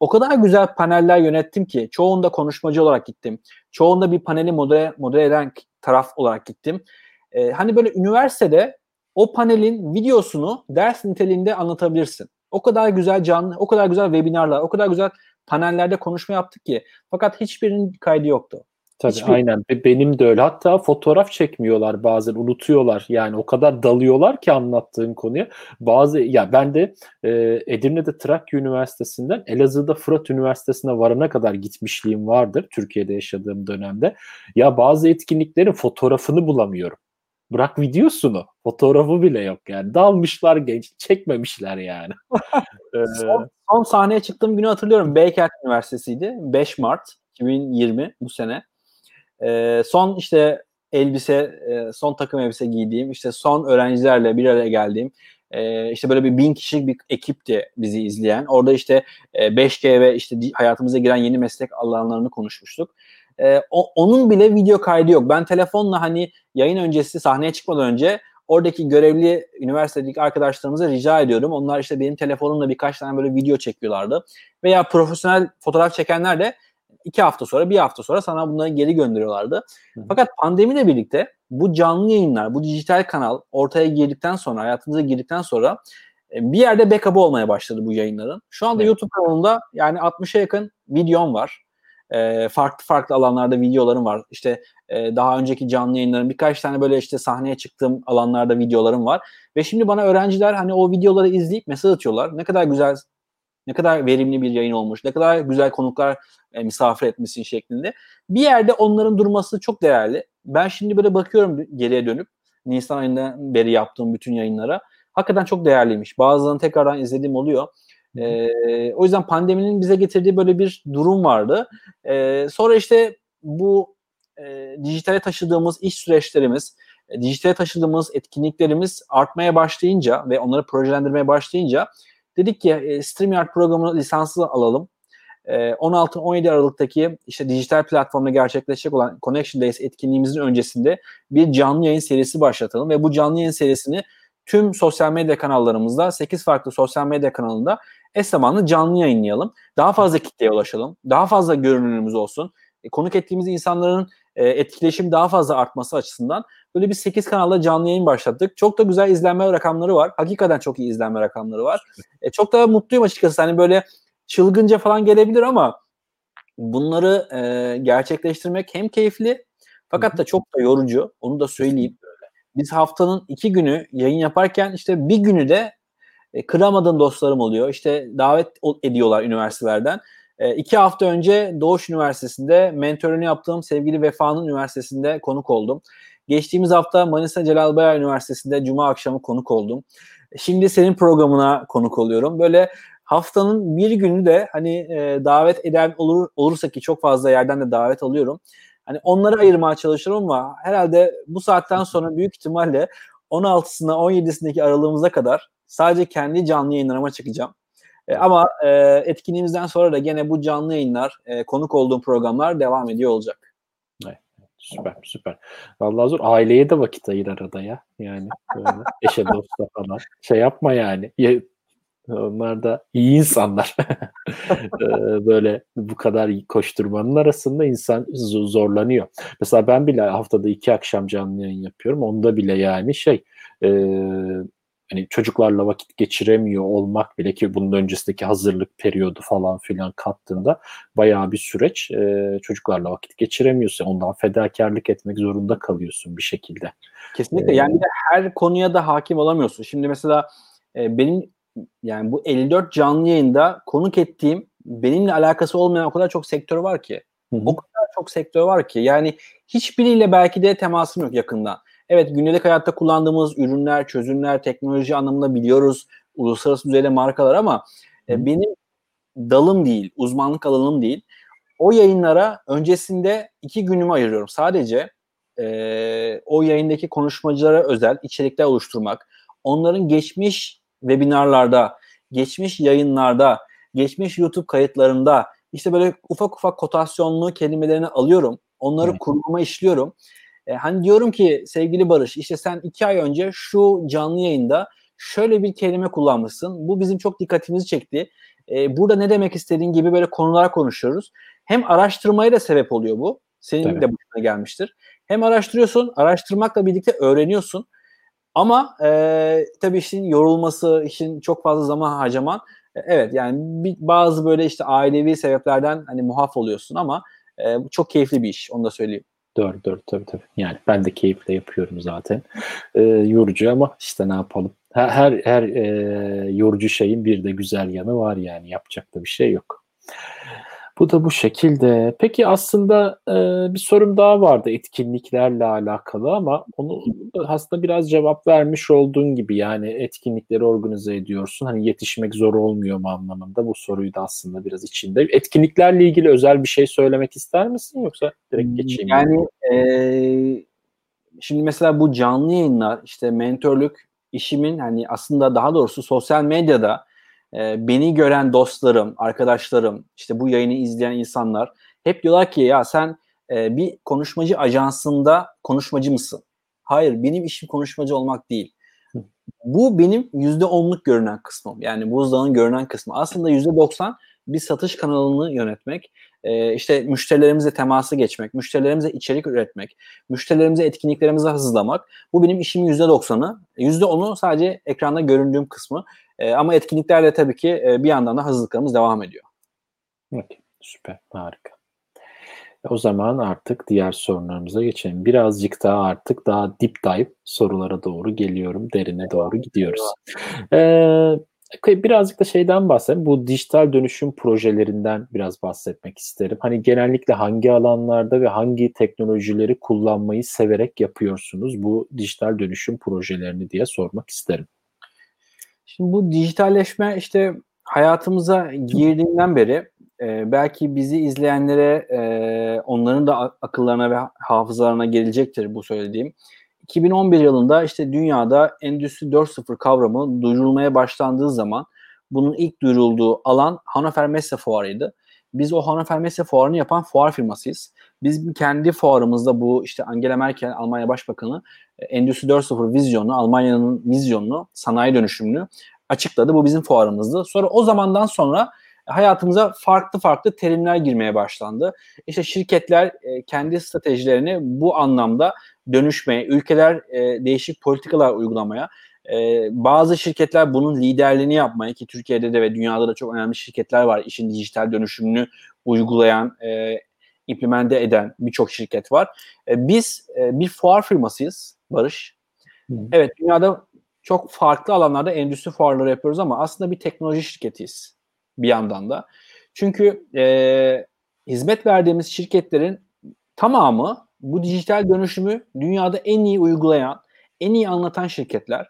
[0.00, 3.38] o kadar güzel paneller yönettim ki çoğunda konuşmacı olarak gittim.
[3.70, 6.84] Çoğunda bir paneli modere, modere eden taraf olarak gittim.
[7.32, 8.78] E, hani böyle üniversitede
[9.14, 12.28] o panelin videosunu ders niteliğinde anlatabilirsin.
[12.50, 15.10] O kadar güzel canlı, o kadar güzel webinarlar, o kadar güzel
[15.46, 16.84] panellerde konuşma yaptık ki.
[17.10, 18.64] Fakat hiçbirinin kaydı yoktu.
[18.98, 19.32] Tabii Hiçbir...
[19.32, 19.64] aynen.
[19.84, 20.40] Benim de öyle.
[20.40, 23.06] Hatta fotoğraf çekmiyorlar bazen unutuyorlar.
[23.08, 25.48] Yani o kadar dalıyorlar ki anlattığın konuya.
[25.80, 27.30] Bazı ya ben de e,
[27.66, 34.14] Edirne'de Trakya Üniversitesi'nden Elazığ'da Fırat Üniversitesi'ne varana kadar gitmişliğim vardır Türkiye'de yaşadığım dönemde.
[34.56, 36.98] Ya bazı etkinliklerin fotoğrafını bulamıyorum.
[37.52, 38.46] Bırak videosunu.
[38.62, 39.94] Fotoğrafı bile yok yani.
[39.94, 40.98] Dalmışlar genç.
[40.98, 42.12] Çekmemişler yani.
[43.20, 45.14] son, son sahneye çıktığım günü hatırlıyorum.
[45.14, 46.34] Beykent Üniversitesi'ydi.
[46.38, 48.62] 5 Mart 2020 bu sene.
[49.42, 51.34] Ee, son işte elbise,
[51.68, 55.12] e, son takım elbise giydiğim, işte son öğrencilerle bir araya geldiğim,
[55.50, 58.44] e, işte böyle bir bin kişilik bir ekipti bizi izleyen.
[58.44, 62.94] Orada işte e, 5G ve işte hayatımıza giren yeni meslek alanlarını konuşmuştuk.
[63.40, 65.28] E, o, onun bile video kaydı yok.
[65.28, 71.52] Ben telefonla hani yayın öncesi sahneye çıkmadan önce oradaki görevli üniversitedeki arkadaşlarımıza rica ediyorum.
[71.52, 74.24] Onlar işte benim telefonumla birkaç tane böyle video çekiyorlardı.
[74.64, 76.54] Veya profesyonel fotoğraf çekenler de
[77.08, 79.64] iki hafta sonra, bir hafta sonra sana bunları geri gönderiyorlardı.
[79.94, 80.04] Hı.
[80.08, 85.78] Fakat pandemiyle birlikte bu canlı yayınlar, bu dijital kanal ortaya girdikten sonra, hayatımıza girdikten sonra
[86.34, 88.42] e, bir yerde backup'ı olmaya başladı bu yayınların.
[88.50, 88.86] Şu anda evet.
[88.86, 91.62] YouTube kanalında yani 60'a yakın videom var.
[92.10, 94.22] E, farklı farklı alanlarda videolarım var.
[94.30, 99.20] İşte e, daha önceki canlı yayınların birkaç tane böyle işte sahneye çıktığım alanlarda videolarım var.
[99.56, 102.36] Ve şimdi bana öğrenciler hani o videoları izleyip mesaj atıyorlar.
[102.36, 102.96] Ne kadar güzel
[103.68, 106.18] ne kadar verimli bir yayın olmuş, ne kadar güzel konuklar
[106.52, 107.92] e, misafir etmişsin şeklinde.
[108.30, 110.26] Bir yerde onların durması çok değerli.
[110.44, 112.28] Ben şimdi böyle bakıyorum geriye dönüp
[112.66, 114.80] Nisan ayından beri yaptığım bütün yayınlara.
[115.12, 116.18] Hakikaten çok değerliymiş.
[116.18, 117.68] Bazılarını tekrardan izlediğim oluyor.
[118.16, 121.68] Ee, o yüzden pandeminin bize getirdiği böyle bir durum vardı.
[122.04, 123.96] Ee, sonra işte bu
[124.38, 126.76] e, dijitale taşıdığımız iş süreçlerimiz,
[127.08, 131.88] e, dijitale taşıdığımız etkinliklerimiz artmaya başlayınca ve onları projelendirmeye başlayınca
[132.38, 134.88] dedik ki e, StreamYard programını lisanslı alalım.
[135.48, 142.00] 16-17 ee, Aralık'taki işte dijital platformda gerçekleşecek olan Connection Days etkinliğimizin öncesinde bir canlı yayın
[142.00, 144.02] serisi başlatalım ve bu canlı yayın serisini
[144.46, 147.78] tüm sosyal medya kanallarımızda 8 farklı sosyal medya kanalında
[148.14, 149.54] eş zamanlı canlı yayınlayalım.
[149.76, 150.96] Daha fazla kitleye ulaşalım.
[151.10, 152.52] Daha fazla görünürümüz olsun.
[152.84, 157.88] E, konuk ettiğimiz insanların e, etkileşim daha fazla artması açısından böyle bir 8 kanalda canlı
[157.88, 158.56] yayın başlattık.
[158.56, 160.10] Çok da güzel izlenme rakamları var.
[160.16, 161.82] Hakikaten çok iyi izlenme rakamları var.
[162.22, 163.42] E, çok da mutluyum açıkçası.
[163.42, 163.84] Hani böyle
[164.26, 165.80] çılgınca falan gelebilir ama
[166.58, 169.44] bunları e, gerçekleştirmek hem keyifli
[169.88, 171.14] fakat da çok da yorucu.
[171.20, 171.98] Onu da söyleyeyim.
[172.56, 175.72] Biz haftanın iki günü yayın yaparken işte bir günü de
[176.34, 177.68] e, kıramadığım dostlarım oluyor.
[177.68, 178.48] İşte davet
[178.82, 180.00] ediyorlar üniversitelerden.
[180.38, 185.82] E, iki hafta önce Doğuş Üniversitesi'nde mentörünü yaptığım sevgili Vefa'nın üniversitesinde konuk oldum.
[186.28, 189.84] Geçtiğimiz hafta Manisa Celal Bayar Üniversitesi'nde Cuma akşamı konuk oldum.
[190.36, 192.38] Şimdi senin programına konuk oluyorum.
[192.38, 192.70] Böyle
[193.04, 197.70] haftanın bir günü de hani e, davet eden olur olursa ki çok fazla yerden de
[197.70, 198.40] davet alıyorum.
[198.86, 202.88] Hani onları ayırmaya çalışıyorum ama herhalde bu saatten sonra büyük ihtimalle
[203.30, 207.54] 16'sına 17'sindeki aralığımıza kadar sadece kendi canlı yayınlarıma çıkacağım.
[208.08, 208.68] E, ama e,
[209.06, 213.54] etkinliğimizden sonra da gene bu canlı yayınlar, e, konuk olduğum programlar devam ediyor olacak.
[214.06, 214.18] Evet,
[214.58, 215.38] süper süper.
[215.80, 216.18] Vallahi zor.
[216.22, 217.82] Aileye de vakit ayır arada ya.
[217.98, 218.68] Yani böyle
[219.02, 219.98] eşe dosta falan.
[220.20, 221.12] Şey yapma yani.
[221.18, 221.40] Ya,
[222.08, 223.76] onlar da iyi insanlar.
[225.26, 229.06] böyle bu kadar koşturmanın arasında insan zorlanıyor.
[229.40, 232.02] Mesela ben bile haftada iki akşam canlı yayın yapıyorum.
[232.02, 233.24] Onda bile yani şey
[233.64, 233.68] e,
[234.90, 240.60] hani çocuklarla vakit geçiremiyor olmak bile ki bunun öncesindeki hazırlık periyodu falan filan kattığında
[240.96, 243.84] bayağı bir süreç e, çocuklarla vakit geçiremiyorsun.
[243.84, 246.72] Ondan fedakarlık etmek zorunda kalıyorsun bir şekilde.
[247.16, 247.52] Kesinlikle.
[247.52, 249.62] Ee, yani her konuya da hakim olamıyorsun.
[249.62, 250.28] Şimdi mesela
[250.76, 251.30] e, benim
[251.82, 256.82] yani bu 54 canlı yayında konuk ettiğim benimle alakası olmayan o kadar çok sektör var
[256.82, 257.02] ki.
[257.32, 257.42] Hı-hı.
[257.46, 258.80] O kadar çok sektör var ki.
[258.80, 259.16] Yani
[259.48, 261.58] hiçbiriyle belki de temasım yok yakından.
[261.88, 265.86] Evet gündelik hayatta kullandığımız ürünler, çözümler, teknoloji anlamında biliyoruz.
[266.16, 267.64] Uluslararası düzeyde markalar ama
[268.08, 268.54] e, benim
[269.16, 271.02] dalım değil, uzmanlık alanım değil.
[271.58, 274.28] O yayınlara öncesinde iki günümü ayırıyorum.
[274.28, 274.90] Sadece
[275.38, 279.08] e, o yayındaki konuşmacılara özel içerikler oluşturmak,
[279.44, 281.78] onların geçmiş webinarlarda,
[282.12, 283.38] geçmiş yayınlarda,
[283.74, 288.38] geçmiş YouTube kayıtlarında işte böyle ufak ufak kotasyonlu kelimelerini alıyorum.
[288.58, 289.48] Onları evet.
[289.48, 289.94] işliyorum.
[290.48, 295.42] E, hani diyorum ki sevgili Barış işte sen iki ay önce şu canlı yayında şöyle
[295.42, 296.68] bir kelime kullanmışsın.
[296.68, 298.10] Bu bizim çok dikkatimizi çekti.
[298.50, 301.12] E, burada ne demek istediğin gibi böyle konular konuşuyoruz.
[301.44, 303.20] Hem araştırmaya da sebep oluyor bu.
[303.40, 303.80] Senin Tabii.
[303.80, 304.76] de başına gelmiştir.
[305.06, 307.66] Hem araştırıyorsun, araştırmakla birlikte öğreniyorsun.
[308.34, 312.40] Ama e, tabii işin yorulması, işin çok fazla zaman harcaman.
[312.74, 317.02] E, evet yani bir, bazı böyle işte ailevi sebeplerden hani muhaf oluyorsun ama
[317.38, 319.04] e, çok keyifli bir iş onu da söyleyeyim.
[319.38, 320.22] Doğru doğru tabii tabii.
[320.36, 322.22] Yani ben de keyifle yapıyorum zaten.
[322.74, 324.52] E, yorucu ama işte ne yapalım.
[324.72, 329.08] Her her, her e, yorucu şeyin bir de güzel yanı var yani yapacak da bir
[329.08, 329.64] şey yok.
[330.78, 331.96] Bu da bu şekilde.
[331.98, 333.14] Peki aslında e,
[333.54, 336.82] bir sorum daha vardı etkinliklerle alakalı ama onu
[337.26, 341.46] aslında biraz cevap vermiş olduğun gibi yani etkinlikleri organize ediyorsun.
[341.46, 345.06] Hani yetişmek zor olmuyor mu anlamında bu soruyu da aslında biraz içinde.
[345.10, 348.88] Etkinliklerle ilgili özel bir şey söylemek ister misin yoksa direkt geçeyim?
[348.88, 350.44] Yani e,
[351.20, 356.87] şimdi mesela bu canlı yayınlar işte mentörlük işimin hani aslında daha doğrusu sosyal medyada
[357.34, 361.52] e, beni gören dostlarım, arkadaşlarım, işte bu yayını izleyen insanlar
[361.84, 362.98] hep diyorlar ki ya sen
[363.30, 366.22] e, bir konuşmacı ajansında konuşmacı mısın?
[366.62, 368.54] Hayır, benim işim konuşmacı olmak değil.
[369.44, 371.62] Bu benim yüzde onluk görünen kısmım.
[371.62, 372.94] Yani buzdağının görünen kısmı.
[372.94, 373.96] Aslında yüzde doksan
[374.28, 375.92] bir satış kanalını yönetmek,
[376.24, 379.76] e, işte müşterilerimize teması geçmek, müşterilerimize içerik üretmek,
[380.08, 381.88] müşterilerimize etkinliklerimizi hazırlamak.
[382.12, 383.40] Bu benim işimin yüzde doksanı.
[383.56, 385.84] Yüzde onu sadece ekranda göründüğüm kısmı.
[386.18, 389.24] E, ama etkinliklerle tabii ki e, bir yandan da hazırlıklarımız devam ediyor.
[390.12, 390.26] Evet,
[390.60, 391.58] süper, harika.
[392.70, 395.04] O zaman artık diğer sorunlarımıza geçelim.
[395.04, 398.68] Birazcık daha artık daha deep dive sorulara doğru geliyorum.
[398.74, 399.82] Derine doğru gidiyoruz.
[400.52, 401.14] Ee,
[401.66, 403.06] birazcık da şeyden bahsedelim.
[403.06, 406.38] Bu dijital dönüşüm projelerinden biraz bahsetmek isterim.
[406.40, 413.66] Hani genellikle hangi alanlarda ve hangi teknolojileri kullanmayı severek yapıyorsunuz bu dijital dönüşüm projelerini diye
[413.66, 414.46] sormak isterim.
[415.70, 419.68] Şimdi bu dijitalleşme işte hayatımıza girdiğinden beri
[420.00, 422.00] e, belki bizi izleyenlere e,
[422.60, 426.12] onların da akıllarına ve hafızalarına gelecektir bu söylediğim.
[426.62, 431.66] 2011 yılında işte dünyada Endüstri 4.0 kavramı duyurulmaya başlandığı zaman
[432.10, 434.94] bunun ilk duyurulduğu alan Hannover Messe Fuarı'ydı.
[435.34, 437.72] Biz o Hannover Messe Fuarı'nı yapan fuar firmasıyız.
[438.02, 441.42] Biz kendi fuarımızda bu işte Angela Merkel Almanya Başbakanı
[441.78, 445.48] e, Endüstri 4.0 vizyonu, Almanya'nın vizyonunu, sanayi dönüşümünü
[445.88, 446.34] açıkladı.
[446.34, 447.24] Bu bizim fuarımızdı.
[447.24, 448.50] Sonra o zamandan sonra
[448.86, 451.72] hayatımıza farklı farklı terimler girmeye başlandı.
[452.06, 455.34] İşte şirketler e, kendi stratejilerini bu anlamda
[455.72, 458.68] dönüşmeye, ülkeler e, değişik politikalar uygulamaya,
[459.12, 463.82] e, bazı şirketler bunun liderliğini yapmaya ki Türkiye'de de ve dünyada da çok önemli şirketler
[463.82, 464.02] var.
[464.06, 465.26] işin dijital dönüşümünü
[465.64, 466.80] uygulayan, e,
[467.26, 469.08] implemente eden birçok şirket var.
[469.48, 472.16] E, biz e, bir fuar firmasıyız Barış.
[472.70, 472.74] Hı.
[472.92, 473.66] Evet dünyada
[474.02, 477.96] çok farklı alanlarda endüstri fuarları yapıyoruz ama aslında bir teknoloji şirketiyiz
[478.38, 479.06] bir yandan da.
[479.54, 480.86] Çünkü e,
[481.26, 482.80] hizmet verdiğimiz şirketlerin
[483.36, 487.00] tamamı bu dijital dönüşümü dünyada en iyi uygulayan,
[487.40, 488.68] en iyi anlatan şirketler.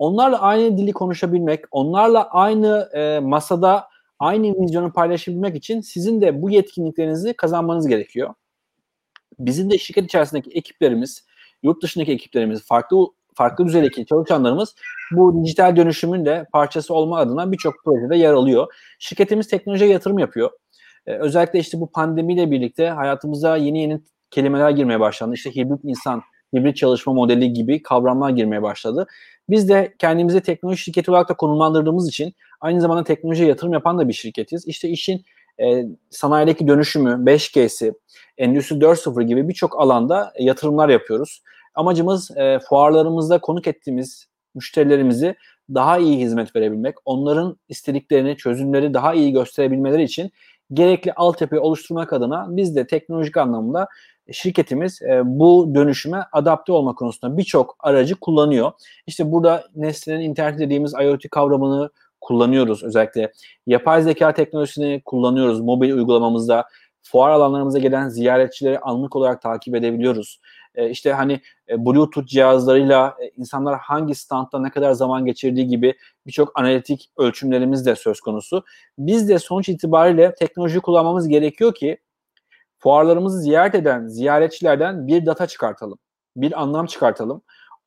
[0.00, 6.50] Onlarla aynı dili konuşabilmek, onlarla aynı e, masada aynı vizyonu paylaşabilmek için sizin de bu
[6.50, 8.34] yetkinliklerinizi kazanmanız gerekiyor.
[9.38, 11.26] Bizim de şirket içerisindeki ekiplerimiz,
[11.62, 14.74] yurt dışındaki ekiplerimiz, farklı farklı düzeydeki çalışanlarımız
[15.12, 18.74] bu dijital dönüşümün de parçası olma adına birçok projede yer alıyor.
[18.98, 20.50] Şirketimiz teknolojiye yatırım yapıyor.
[21.06, 25.34] Ee, özellikle işte bu pandemiyle birlikte hayatımıza yeni yeni kelimeler girmeye başlandı.
[25.34, 26.22] İşte hibrit insan,
[26.54, 29.06] hibrit çalışma modeli gibi kavramlar girmeye başladı.
[29.48, 34.08] Biz de kendimizi teknoloji şirketi olarak da konumlandırdığımız için aynı zamanda teknolojiye yatırım yapan da
[34.08, 34.66] bir şirketiz.
[34.66, 35.24] İşte işin
[35.60, 37.94] e, sanayideki dönüşümü, 5G'si,
[38.38, 41.42] Endüstri 4.0 gibi birçok alanda yatırımlar yapıyoruz.
[41.74, 45.34] Amacımız e, fuarlarımızda konuk ettiğimiz müşterilerimizi
[45.74, 50.30] daha iyi hizmet verebilmek, onların istediklerini, çözümleri daha iyi gösterebilmeleri için
[50.72, 53.88] gerekli altyapıyı oluşturmak adına biz de teknolojik anlamda
[54.32, 58.72] şirketimiz e, bu dönüşüme adapte olma konusunda birçok aracı kullanıyor.
[59.06, 62.82] İşte burada Nestle'nin internet dediğimiz IoT kavramını kullanıyoruz.
[62.82, 63.32] Özellikle
[63.66, 66.64] yapay zeka teknolojisini kullanıyoruz mobil uygulamamızda.
[67.02, 70.40] Fuar alanlarımıza gelen ziyaretçileri anlık olarak takip edebiliyoruz.
[70.74, 75.94] E, işte hani e, Bluetooth cihazlarıyla e, insanlar hangi standta ne kadar zaman geçirdiği gibi
[76.26, 78.64] birçok analitik ölçümlerimiz de söz konusu.
[78.98, 81.98] Biz de sonuç itibariyle teknoloji kullanmamız gerekiyor ki
[82.80, 85.98] fuarlarımızı ziyaret eden ziyaretçilerden bir data çıkartalım.
[86.36, 87.42] Bir anlam çıkartalım.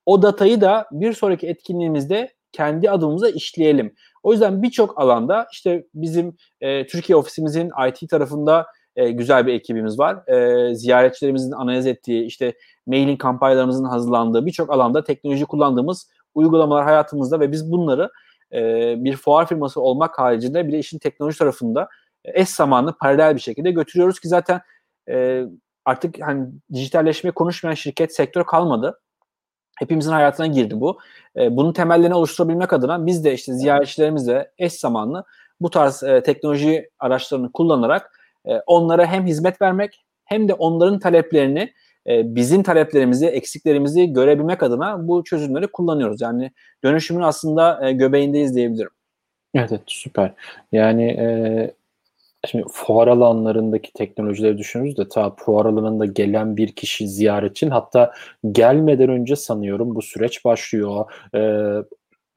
[0.06, 3.96] O datayı da bir sonraki etkinliğimizde kendi adımıza işleyelim.
[4.24, 10.00] O yüzden birçok alanda işte bizim e, Türkiye ofisimizin IT tarafında e, güzel bir ekibimiz
[10.00, 10.28] var.
[10.28, 12.54] E, ziyaretçilerimizin analiz ettiği, işte
[12.88, 18.10] mailing kampanyalarımızın hazırlandığı birçok alanda teknoloji kullandığımız uygulamalar hayatımızda ve biz bunları
[18.54, 21.88] e, bir fuar firması olmak haricinde bir de işin teknoloji tarafında
[22.26, 24.62] e, eş zamanlı paralel bir şekilde götürüyoruz ki zaten
[25.10, 25.44] e,
[25.86, 29.00] artık hani dijitalleşme konuşmayan şirket sektör kalmadı.
[29.80, 31.00] Hepimizin hayatına girdi bu.
[31.38, 35.26] E, bunun temellerini oluşturabilmek adına biz de işte ziyaretçilerimizle eş zamanlı
[35.62, 41.74] bu tarz e, teknoloji araçlarını kullanarak e, onlara hem hizmet vermek hem de onların taleplerini
[42.08, 46.22] e, bizim taleplerimizi, eksiklerimizi görebilmek adına bu çözümleri kullanıyoruz.
[46.22, 46.52] Yani
[46.84, 48.92] dönüşümün aslında e, göbeğindeyiz diyebilirim.
[49.56, 50.34] Evet, evet süper.
[50.72, 51.74] Yani e,
[52.48, 58.14] Şimdi fuar alanlarındaki teknolojileri düşünürüz de ta fuar alanında gelen bir kişi ziyaretçin hatta
[58.52, 61.12] gelmeden önce sanıyorum bu süreç başlıyor.
[61.36, 61.84] Ee,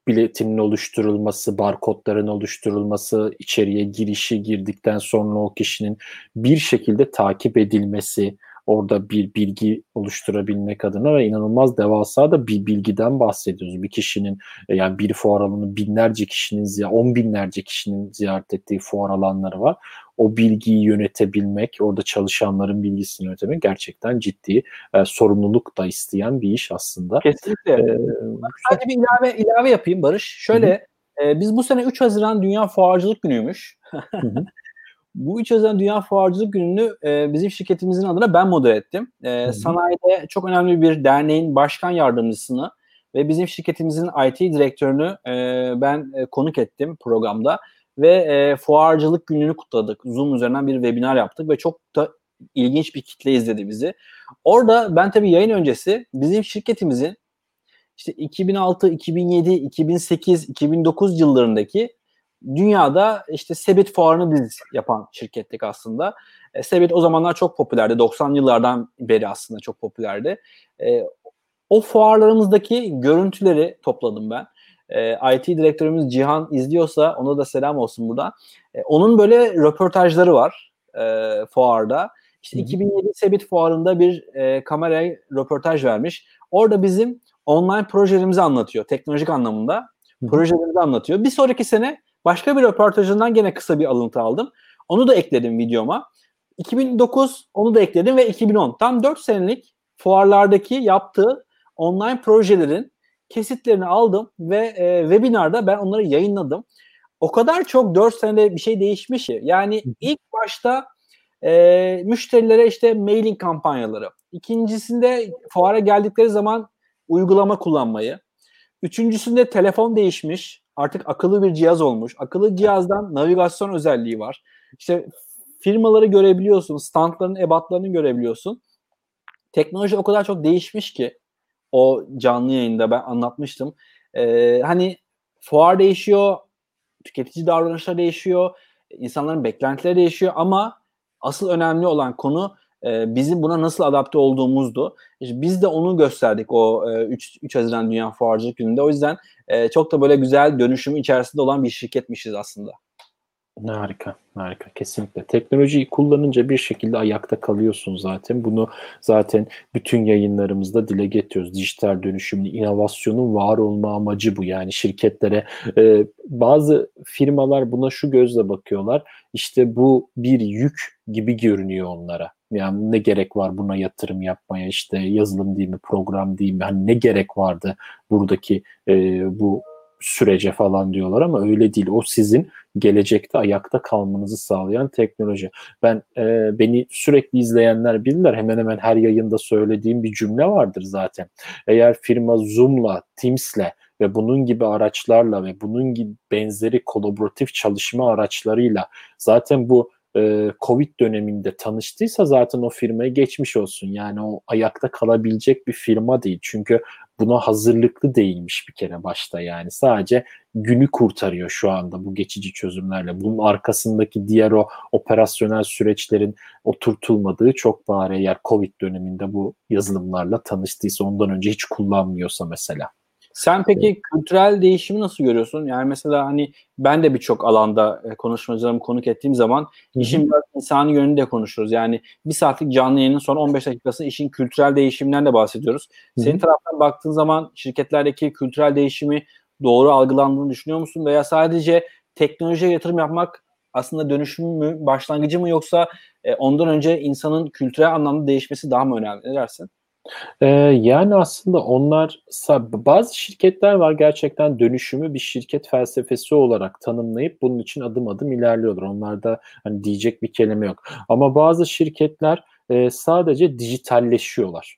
[0.07, 5.97] biletinin oluşturulması, barkodların oluşturulması, içeriye girişi girdikten sonra o kişinin
[6.35, 8.37] bir şekilde takip edilmesi,
[8.67, 13.83] orada bir bilgi oluşturabilmek adına ve inanılmaz devasa da bir bilgiden bahsediyoruz.
[13.83, 14.37] Bir kişinin
[14.69, 19.61] e, yani bir fuar alanı binlerce kişinin ya on binlerce kişinin ziyaret ettiği fuar alanları
[19.61, 19.75] var.
[20.17, 26.71] O bilgiyi yönetebilmek, orada çalışanların bilgisini yönetmek gerçekten ciddi e, sorumluluk da isteyen bir iş
[26.71, 27.19] aslında.
[27.19, 27.73] Kesinlikle.
[27.73, 27.97] Ee,
[28.69, 30.23] Sadece bir ilave ilave yapayım Barış.
[30.23, 30.87] Şöyle
[31.23, 33.77] e, biz bu sene 3 Haziran Dünya Fuarcılık Günü'ymüş.
[35.17, 39.11] Bu 3 Haziran Dünya Fuarcılık Günü'nü e, bizim şirketimizin adına ben model ettim.
[39.23, 42.71] E, sanayide çok önemli bir derneğin başkan yardımcısını
[43.15, 45.33] ve bizim şirketimizin IT direktörünü e,
[45.81, 47.59] ben e, konuk ettim programda
[47.97, 50.01] ve e, fuarcılık gününü kutladık.
[50.05, 52.11] Zoom üzerinden bir webinar yaptık ve çok da
[52.55, 53.93] ilginç bir kitle izledi bizi.
[54.43, 57.17] Orada ben tabii yayın öncesi bizim şirketimizin
[57.97, 61.96] işte 2006, 2007, 2008, 2009 yıllarındaki
[62.55, 66.13] dünyada işte Sebit fuarını biz yapan şirkettik aslında.
[66.53, 67.99] E, Sebit o zamanlar çok popülerdi.
[67.99, 70.41] 90 yıllardan beri aslında çok popülerdi.
[70.81, 71.03] E,
[71.69, 74.47] o fuarlarımızdaki görüntüleri topladım ben.
[74.89, 78.33] E, IT direktörümüz Cihan izliyorsa ona da selam olsun burada.
[78.75, 82.09] E, onun böyle röportajları var e, fuarda.
[82.43, 86.27] İşte 2007 Sebit fuarında bir e, kameraya röportaj vermiş.
[86.51, 89.87] Orada bizim online projelerimizi anlatıyor teknolojik anlamında.
[90.29, 91.23] Projelerimizi anlatıyor.
[91.23, 94.51] Bir sonraki sene Başka bir röportajından gene kısa bir alıntı aldım.
[94.87, 96.09] Onu da ekledim videoma.
[96.57, 98.77] 2009 onu da ekledim ve 2010.
[98.79, 102.91] Tam 4 senelik fuarlardaki yaptığı online projelerin
[103.29, 106.63] kesitlerini aldım ve e, webinarda ben onları yayınladım.
[107.19, 109.39] O kadar çok 4 senede bir şey değişmiş ki.
[109.43, 110.87] Yani ilk başta
[111.43, 114.09] e, müşterilere işte mailing kampanyaları.
[114.31, 116.69] İkincisinde fuara geldikleri zaman
[117.07, 118.19] uygulama kullanmayı.
[118.83, 120.63] Üçüncüsünde telefon değişmiş.
[120.77, 122.15] Artık akıllı bir cihaz olmuş.
[122.17, 124.43] Akıllı cihazdan navigasyon özelliği var.
[124.79, 125.07] İşte
[125.59, 126.77] firmaları görebiliyorsun.
[126.77, 128.61] Standların ebatlarını görebiliyorsun.
[129.51, 131.19] Teknoloji o kadar çok değişmiş ki
[131.71, 133.75] o canlı yayında ben anlatmıştım.
[134.13, 134.97] Ee, hani
[135.41, 136.37] fuar değişiyor,
[137.05, 138.57] tüketici davranışları değişiyor,
[138.89, 140.81] insanların beklentileri değişiyor ama
[141.21, 144.95] asıl önemli olan konu e, bizim buna nasıl adapte olduğumuzdu.
[145.19, 148.81] İşte biz de onu gösterdik o e, 3, 3 Haziran Dünya Fuarcılık Günü'nde.
[148.81, 152.71] O yüzden e, çok da böyle güzel dönüşüm içerisinde olan bir şirketmişiz aslında.
[153.65, 154.69] Harika, harika.
[154.75, 155.23] Kesinlikle.
[155.23, 158.43] Teknolojiyi kullanınca bir şekilde ayakta kalıyorsun zaten.
[158.43, 158.69] Bunu
[159.01, 161.53] zaten bütün yayınlarımızda dile getiriyoruz.
[161.53, 164.43] Dijital dönüşümün, inovasyonun var olma amacı bu.
[164.43, 165.45] Yani şirketlere
[165.77, 169.03] e, bazı firmalar buna şu gözle bakıyorlar.
[169.33, 172.36] İşte bu bir yük gibi görünüyor onlara.
[172.51, 176.63] Yani ne gerek var buna yatırım yapmaya işte yazılım değil mi, program değil mi?
[176.63, 177.75] Hani ne gerek vardı
[178.09, 178.93] buradaki e,
[179.39, 179.61] bu
[179.99, 181.87] sürece falan diyorlar ama öyle değil.
[181.91, 185.49] O sizin gelecekte ayakta kalmanızı sağlayan teknoloji.
[185.83, 188.33] Ben e, beni sürekli izleyenler bilirler.
[188.33, 191.27] Hemen hemen her yayında söylediğim bir cümle vardır zaten.
[191.67, 198.87] Eğer firma Zoom'la, Teams'le ve bunun gibi araçlarla ve bunun gibi benzeri kolaboratif çalışma araçlarıyla
[199.17, 203.87] zaten bu e, Covid döneminde tanıştıysa zaten o firmaya geçmiş olsun.
[203.87, 206.39] Yani o ayakta kalabilecek bir firma değil.
[206.41, 206.81] Çünkü
[207.19, 209.71] buna hazırlıklı değilmiş bir kere başta yani.
[209.71, 213.21] Sadece günü kurtarıyor şu anda bu geçici çözümlerle.
[213.21, 221.03] Bunun arkasındaki diğer o operasyonel süreçlerin oturtulmadığı çok bari eğer Covid döneminde bu yazılımlarla tanıştıysa
[221.03, 222.89] ondan önce hiç kullanmıyorsa mesela.
[223.37, 223.97] Sen peki evet.
[224.13, 225.65] kültürel değişimi nasıl görüyorsun?
[225.65, 230.93] Yani mesela hani ben de birçok alanda e, konuşmacılarımı konuk ettiğim zaman işin biraz insani
[230.93, 231.71] yönünde konuşuyoruz.
[231.71, 235.87] Yani bir saatlik canlı yayının son 15 dakikasında işin kültürel değişiminden de bahsediyoruz.
[235.91, 236.25] Hı-hı.
[236.25, 239.25] Senin taraftan baktığın zaman şirketlerdeki kültürel değişimi
[239.63, 241.05] doğru algılandığını düşünüyor musun?
[241.05, 245.87] Veya sadece teknolojiye yatırım yapmak aslında dönüşüm mü, başlangıcı mı yoksa
[246.23, 249.29] e, ondan önce insanın kültürel anlamda değişmesi daha mı önemli?
[249.29, 249.69] Ne dersin?
[250.41, 250.45] Ee,
[250.81, 252.19] yani aslında onlar
[252.71, 258.81] bazı şirketler var gerçekten dönüşümü bir şirket felsefesi olarak tanımlayıp bunun için adım adım ilerliyorlar.
[258.83, 260.83] Onlarda hani diyecek bir kelime yok.
[261.09, 264.77] Ama bazı şirketler e, sadece dijitalleşiyorlar.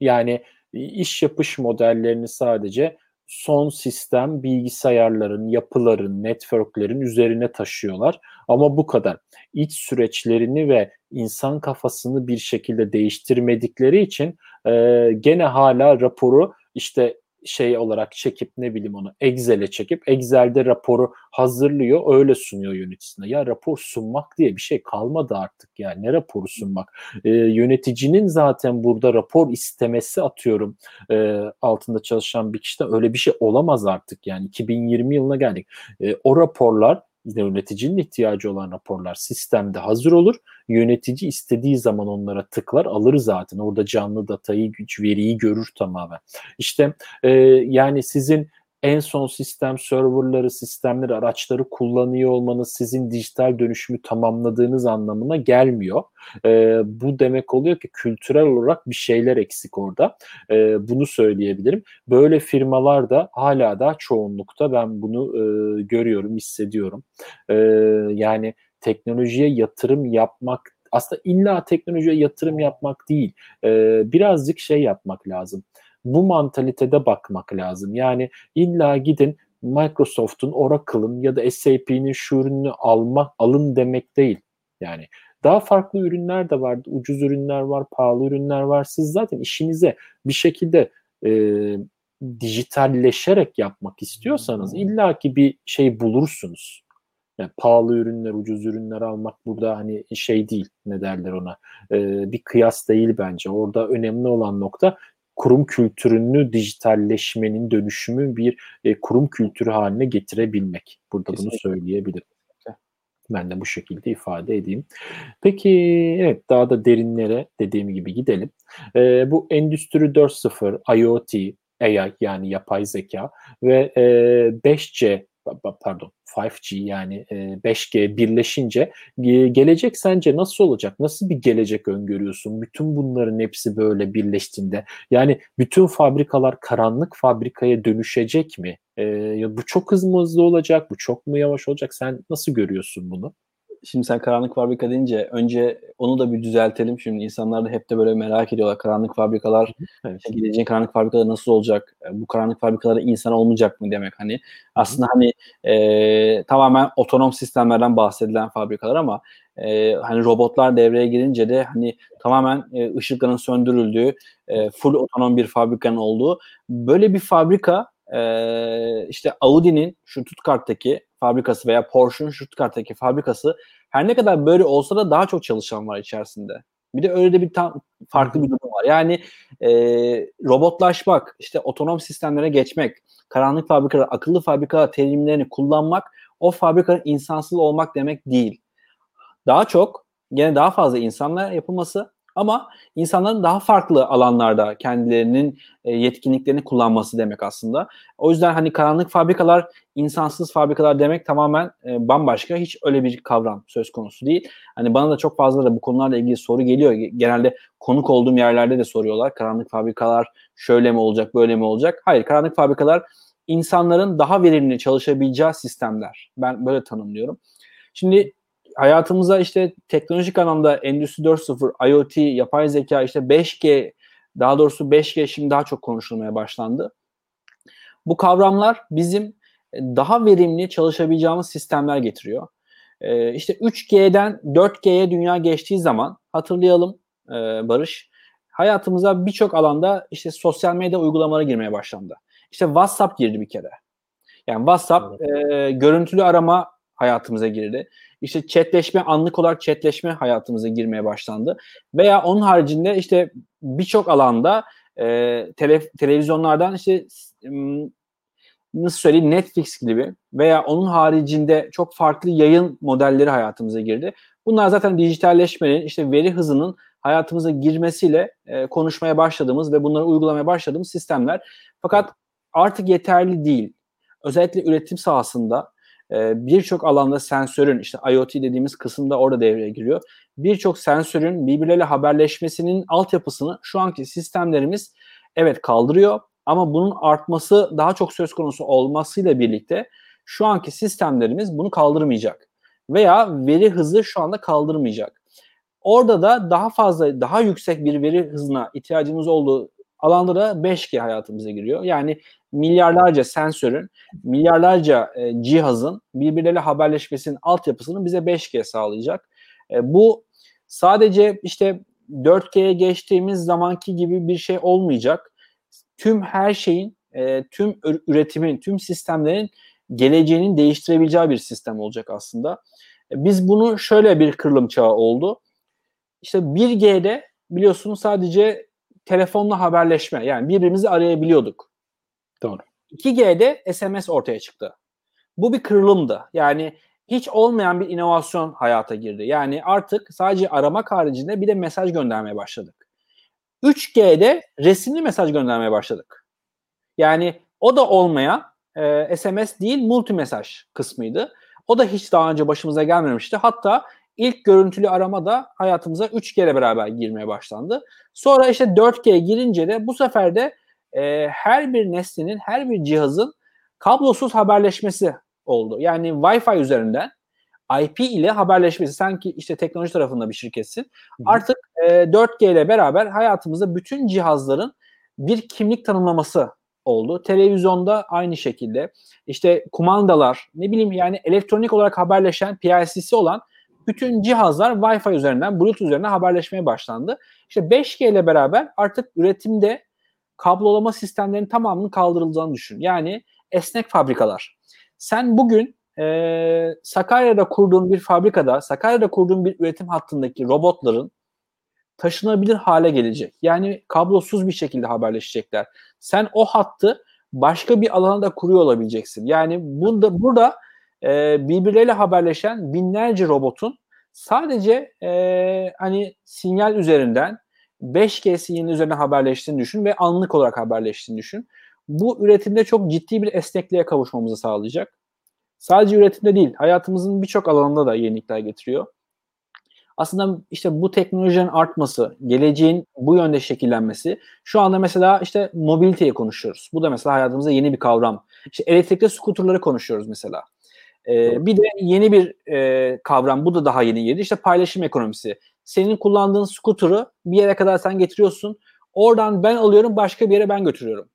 [0.00, 2.96] Yani iş yapış modellerini sadece
[3.28, 8.20] son sistem bilgisayarların, yapıların, networklerin üzerine taşıyorlar.
[8.48, 9.16] Ama bu kadar.
[9.54, 14.36] İç süreçlerini ve insan kafasını bir şekilde değiştirmedikleri için
[14.66, 21.12] e, gene hala raporu işte şey olarak çekip ne bileyim onu Excel'e çekip Excel'de raporu
[21.30, 23.28] hazırlıyor öyle sunuyor yöneticisine.
[23.28, 26.98] Ya rapor sunmak diye bir şey kalmadı artık yani ne raporu sunmak.
[27.24, 30.76] E, yöneticinin zaten burada rapor istemesi atıyorum
[31.10, 35.66] e, altında çalışan bir kişide öyle bir şey olamaz artık yani 2020 yılına geldik.
[36.02, 40.34] E, o raporlar yöneticinin ihtiyacı olan raporlar sistemde hazır olur.
[40.68, 43.58] Yönetici istediği zaman onlara tıklar alır zaten.
[43.58, 46.18] Orada canlı datayı, güç, veriyi görür tamamen.
[46.58, 47.30] İşte e,
[47.66, 48.48] yani sizin
[48.82, 56.02] en son sistem serverları, sistemleri, araçları kullanıyor olmanız sizin dijital dönüşümü tamamladığınız anlamına gelmiyor.
[56.44, 60.16] E, bu demek oluyor ki kültürel olarak bir şeyler eksik orada.
[60.50, 61.82] E, bunu söyleyebilirim.
[62.08, 67.04] Böyle firmalar da hala da çoğunlukta ben bunu e, görüyorum, hissediyorum.
[67.48, 67.54] E,
[68.10, 73.32] yani teknolojiye yatırım yapmak aslında illa teknolojiye yatırım yapmak değil.
[73.64, 75.64] E, birazcık şey yapmak lazım
[76.14, 77.94] bu mantalitede bakmak lazım.
[77.94, 84.40] Yani illa gidin Microsoft'un, Oracle'ın ya da SAP'nin şu ürünü alma, alın demek değil.
[84.80, 85.06] Yani
[85.44, 86.78] daha farklı ürünler de var.
[86.86, 88.84] Ucuz ürünler var, pahalı ürünler var.
[88.84, 89.96] Siz zaten işinize
[90.26, 90.90] bir şekilde
[91.26, 91.30] e,
[92.40, 96.84] dijitalleşerek yapmak istiyorsanız illaki bir şey bulursunuz.
[97.38, 101.56] Yani pahalı ürünler, ucuz ürünler almak burada hani şey değil ne derler ona
[101.92, 103.50] e, bir kıyas değil bence.
[103.50, 104.96] Orada önemli olan nokta
[105.38, 111.00] kurum kültürünü dijitalleşmenin dönüşümü bir e, kurum kültürü haline getirebilmek.
[111.12, 111.50] Burada Kesinlikle.
[111.50, 112.26] bunu söyleyebilirim.
[113.30, 114.84] Ben de bu şekilde ifade edeyim.
[115.42, 115.70] Peki
[116.20, 118.50] evet daha da derinlere dediğim gibi gidelim.
[118.96, 121.34] E, bu Endüstri 4.0, IoT,
[121.80, 123.30] AI yani yapay zeka
[123.62, 124.00] ve e,
[124.64, 125.26] 5C
[125.80, 127.26] pardon 5G yani
[127.64, 128.92] 5G birleşince
[129.52, 131.00] gelecek sence nasıl olacak?
[131.00, 132.62] Nasıl bir gelecek öngörüyorsun?
[132.62, 138.78] Bütün bunların hepsi böyle birleştiğinde yani bütün fabrikalar karanlık fabrikaya dönüşecek mi?
[139.56, 141.94] Bu çok hızlı hızlı olacak, bu çok mu yavaş olacak?
[141.94, 143.34] Sen nasıl görüyorsun bunu?
[143.84, 147.00] Şimdi sen karanlık fabrika deyince önce onu da bir düzeltelim.
[147.00, 148.78] Şimdi insanlar da hep de böyle merak ediyorlar.
[148.78, 149.72] Karanlık fabrikalar,
[150.04, 150.20] evet.
[150.20, 151.96] işte geleceğin karanlık fabrikaları nasıl olacak?
[152.12, 154.40] Bu karanlık fabrikalarda insan olmayacak mı demek hani.
[154.74, 155.32] Aslında hani
[155.64, 159.20] e, tamamen otonom sistemlerden bahsedilen fabrikalar ama
[159.56, 164.14] e, hani robotlar devreye girince de hani tamamen e, ışıkların söndürüldüğü,
[164.48, 171.68] e, full otonom bir fabrikanın olduğu böyle bir fabrika e, işte Audi'nin şu Stuttgart'taki fabrikası
[171.68, 173.56] veya Porsche'un Stuttgart'taki fabrikası
[173.90, 176.62] her ne kadar böyle olsa da daha çok çalışan var içerisinde.
[176.94, 178.84] Bir de öyle de bir tam farklı bir durum var.
[178.84, 179.22] Yani
[179.60, 179.70] e,
[180.44, 182.96] robotlaşmak, işte otonom sistemlere geçmek,
[183.28, 186.04] karanlık fabrikalar, akıllı fabrika terimlerini kullanmak
[186.40, 188.60] o fabrikanın insansız olmak demek değil.
[189.46, 196.64] Daha çok gene daha fazla insanla yapılması ama insanların daha farklı alanlarda kendilerinin e, yetkinliklerini
[196.64, 197.88] kullanması demek aslında.
[198.18, 202.56] O yüzden hani karanlık fabrikalar, insansız fabrikalar demek tamamen e, bambaşka.
[202.56, 204.48] Hiç öyle bir kavram söz konusu değil.
[204.76, 206.92] Hani bana da çok fazla da bu konularla ilgili soru geliyor.
[206.92, 209.34] Genelde konuk olduğum yerlerde de soruyorlar.
[209.34, 212.02] Karanlık fabrikalar şöyle mi olacak, böyle mi olacak?
[212.04, 213.02] Hayır, karanlık fabrikalar
[213.46, 216.30] insanların daha verimli çalışabileceği sistemler.
[216.36, 217.38] Ben böyle tanımlıyorum.
[217.94, 218.32] Şimdi
[218.78, 223.92] hayatımıza işte teknolojik anlamda Endüstri 4.0, IoT, yapay zeka, işte 5G,
[224.38, 226.94] daha doğrusu 5G şimdi daha çok konuşulmaya başlandı.
[228.06, 229.24] Bu kavramlar bizim
[229.72, 232.48] e, daha verimli çalışabileceğimiz sistemler getiriyor.
[233.00, 236.98] Ee, işte 3G'den 4G'ye dünya geçtiği zaman hatırlayalım
[237.28, 237.32] e,
[237.68, 238.10] Barış,
[238.48, 242.14] hayatımıza birçok alanda işte sosyal medya uygulamaları girmeye başlandı.
[242.50, 243.70] İşte WhatsApp girdi bir kere.
[244.46, 245.52] Yani WhatsApp evet.
[245.52, 247.88] e, görüntülü arama hayatımıza girdi.
[248.20, 251.56] İşte chatleşme, anlık olarak chatleşme hayatımıza girmeye başlandı.
[251.94, 253.30] Veya onun haricinde işte
[253.62, 254.64] birçok alanda
[255.00, 255.04] e,
[255.56, 257.06] tele, televizyonlardan işte
[258.74, 264.12] nasıl söyleyeyim Netflix gibi veya onun haricinde çok farklı yayın modelleri hayatımıza girdi.
[264.46, 270.90] Bunlar zaten dijitalleşmenin işte veri hızının hayatımıza girmesiyle e, konuşmaya başladığımız ve bunları uygulamaya başladığımız
[270.90, 271.40] sistemler.
[271.82, 272.12] Fakat
[272.52, 273.72] artık yeterli değil.
[274.24, 275.72] Özellikle üretim sahasında
[276.12, 280.02] e, birçok alanda sensörün işte IoT dediğimiz kısımda orada devreye giriyor.
[280.38, 284.94] Birçok sensörün birbirleriyle haberleşmesinin altyapısını şu anki sistemlerimiz
[285.36, 289.88] evet kaldırıyor ama bunun artması daha çok söz konusu olmasıyla birlikte
[290.24, 292.48] şu anki sistemlerimiz bunu kaldırmayacak
[292.90, 295.22] veya veri hızı şu anda kaldırmayacak.
[295.80, 301.50] Orada da daha fazla, daha yüksek bir veri hızına ihtiyacımız olduğu alanda da 5G hayatımıza
[301.50, 301.82] giriyor.
[301.82, 302.20] Yani
[302.52, 303.88] milyarlarca sensörün,
[304.24, 309.28] milyarlarca e, cihazın birbirleriyle haberleşmesinin altyapısını bize 5G sağlayacak.
[309.70, 310.24] E, bu
[310.66, 311.80] sadece işte
[312.10, 315.32] 4G'ye geçtiğimiz zamanki gibi bir şey olmayacak.
[315.96, 319.50] Tüm her şeyin, e, tüm üretimin, tüm sistemlerin
[319.94, 322.62] geleceğinin değiştirebileceği bir sistem olacak aslında.
[323.12, 325.40] E, biz bunu şöyle bir kırılım çağı oldu.
[326.22, 328.66] İşte 1G'de biliyorsunuz sadece
[329.04, 331.67] telefonla haberleşme yani birbirimizi arayabiliyorduk.
[332.42, 332.58] Doğru.
[332.92, 334.76] 2G'de SMS ortaya çıktı.
[335.36, 336.24] Bu bir kırılımdı.
[336.32, 336.78] Yani
[337.08, 339.22] hiç olmayan bir inovasyon hayata girdi.
[339.22, 342.86] Yani artık sadece aramak haricinde bir de mesaj göndermeye başladık.
[343.64, 346.24] 3G'de resimli mesaj göndermeye başladık.
[346.98, 348.42] Yani o da olmayan
[348.76, 351.32] e, SMS değil multi mesaj kısmıydı.
[351.66, 353.36] O da hiç daha önce başımıza gelmemişti.
[353.36, 353.84] Hatta
[354.16, 357.84] ilk görüntülü arama da hayatımıza 3G ile beraber girmeye başlandı.
[358.14, 360.54] Sonra işte 4G girince de bu sefer de
[360.92, 363.34] e, her bir nesnenin, her bir cihazın
[363.78, 365.14] kablosuz haberleşmesi
[365.46, 365.76] oldu.
[365.80, 367.10] Yani Wi-Fi üzerinden
[367.80, 368.92] IP ile haberleşmesi.
[368.92, 370.82] Sanki işte teknoloji tarafında bir şirketsin.
[370.82, 371.22] Hı.
[371.26, 374.72] Artık e, 4G ile beraber hayatımızda bütün cihazların
[375.18, 376.50] bir kimlik tanımlaması
[376.84, 377.22] oldu.
[377.22, 378.92] Televizyonda aynı şekilde
[379.26, 383.40] işte kumandalar ne bileyim yani elektronik olarak haberleşen PLC'si olan
[383.86, 387.18] bütün cihazlar Wi-Fi üzerinden, Bluetooth üzerinden haberleşmeye başlandı.
[387.48, 389.87] İşte 5G ile beraber artık üretimde
[390.38, 392.80] kablolama sistemlerinin tamamının kaldırılacağını düşün.
[392.80, 393.22] Yani
[393.52, 394.58] esnek fabrikalar.
[394.98, 401.10] Sen bugün e, Sakarya'da kurduğun bir fabrikada, Sakarya'da kurduğun bir üretim hattındaki robotların
[401.96, 403.34] taşınabilir hale gelecek.
[403.42, 405.66] Yani kablosuz bir şekilde haberleşecekler.
[406.00, 409.26] Sen o hattı başka bir alanda kuruyor olabileceksin.
[409.26, 410.56] Yani burada burada
[411.02, 413.78] e, birbirleriyle haberleşen binlerce robotun
[414.12, 417.38] sadece e, hani sinyal üzerinden
[417.82, 421.48] 5G sinyali üzerine haberleştiğini düşün ve anlık olarak haberleştiğini düşün.
[421.88, 424.98] Bu üretimde çok ciddi bir esnekliğe kavuşmamızı sağlayacak.
[425.58, 428.86] Sadece üretimde değil, hayatımızın birçok alanında da yenilikler getiriyor.
[429.96, 436.70] Aslında işte bu teknolojinin artması, geleceğin bu yönde şekillenmesi, şu anda mesela işte mobiliteyi konuşuyoruz.
[436.72, 438.24] Bu da mesela hayatımızda yeni bir kavram.
[438.52, 440.42] İşte elektrikli skuterları konuşuyoruz mesela.
[441.08, 444.20] Ee, bir de yeni bir e, kavram, bu da daha yeni girdi.
[444.20, 445.38] İşte paylaşım ekonomisi.
[445.68, 448.58] Senin kullandığın skuterı bir yere kadar sen getiriyorsun.
[448.92, 451.08] Oradan ben alıyorum, başka bir yere ben götürüyorum.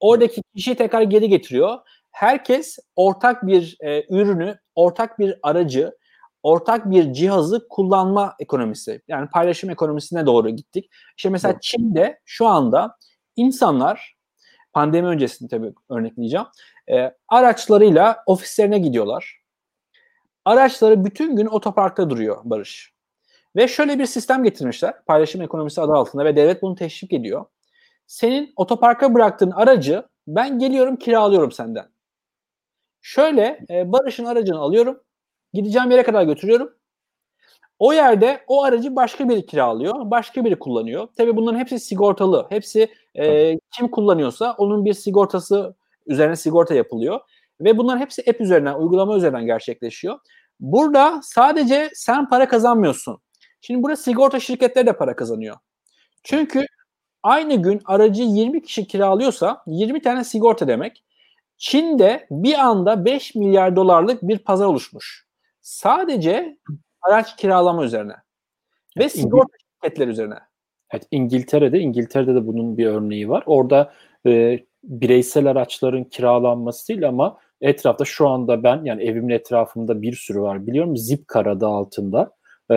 [0.00, 1.78] Oradaki kişi tekrar geri getiriyor.
[2.10, 5.92] Herkes ortak bir e, ürünü, ortak bir aracı,
[6.42, 9.02] ortak bir cihazı kullanma ekonomisi.
[9.08, 10.90] Yani paylaşım ekonomisine doğru gittik.
[11.16, 11.62] İşte mesela evet.
[11.62, 12.96] Çin'de şu anda
[13.36, 14.16] insanlar
[14.72, 16.46] pandemi öncesinde tabii örnekleyeceğim.
[16.92, 19.42] E, araçlarıyla ofislerine gidiyorlar.
[20.44, 22.91] Araçları bütün gün otoparkta duruyor Barış.
[23.56, 27.44] Ve şöyle bir sistem getirmişler paylaşım ekonomisi adı altında ve devlet bunu teşvik ediyor.
[28.06, 31.86] Senin otoparka bıraktığın aracı ben geliyorum kiralıyorum senden.
[33.00, 35.00] Şöyle e, Barış'ın aracını alıyorum.
[35.52, 36.74] Gideceğim yere kadar götürüyorum.
[37.78, 41.08] O yerde o aracı başka biri kiralıyor, başka biri kullanıyor.
[41.16, 42.46] Tabii bunların hepsi sigortalı.
[42.48, 45.74] Hepsi e, kim kullanıyorsa onun bir sigortası
[46.06, 47.20] üzerine sigorta yapılıyor.
[47.60, 50.18] Ve bunların hepsi app üzerinden, uygulama üzerinden gerçekleşiyor.
[50.60, 53.18] Burada sadece sen para kazanmıyorsun.
[53.62, 55.56] Şimdi burada sigorta şirketleri de para kazanıyor.
[56.22, 56.66] Çünkü
[57.22, 61.04] aynı gün aracı 20 kişi kiralıyorsa 20 tane sigorta demek.
[61.56, 65.26] Çin'de bir anda 5 milyar dolarlık bir pazar oluşmuş.
[65.60, 66.58] Sadece
[67.02, 68.12] araç kiralama üzerine.
[68.12, 70.38] Ve evet, sigorta İngil- şirketleri üzerine.
[70.92, 73.42] Evet, İngiltere'de, İngiltere'de de bunun bir örneği var.
[73.46, 73.92] Orada
[74.26, 80.40] e, bireysel araçların kiralanması değil ama etrafta şu anda ben yani evimin etrafında bir sürü
[80.40, 80.96] var biliyorum.
[80.96, 82.32] Zipcar adı altında
[82.72, 82.76] e,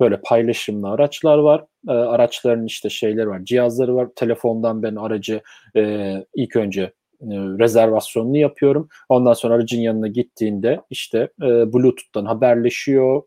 [0.00, 1.64] böyle paylaşımlı araçlar var.
[1.88, 4.08] E, araçların işte şeyleri var, cihazları var.
[4.16, 5.40] Telefondan ben aracı
[5.76, 6.82] e, ilk önce
[7.22, 8.88] e, rezervasyonunu yapıyorum.
[9.08, 13.22] Ondan sonra aracın yanına gittiğinde işte e, Bluetooth'tan haberleşiyor,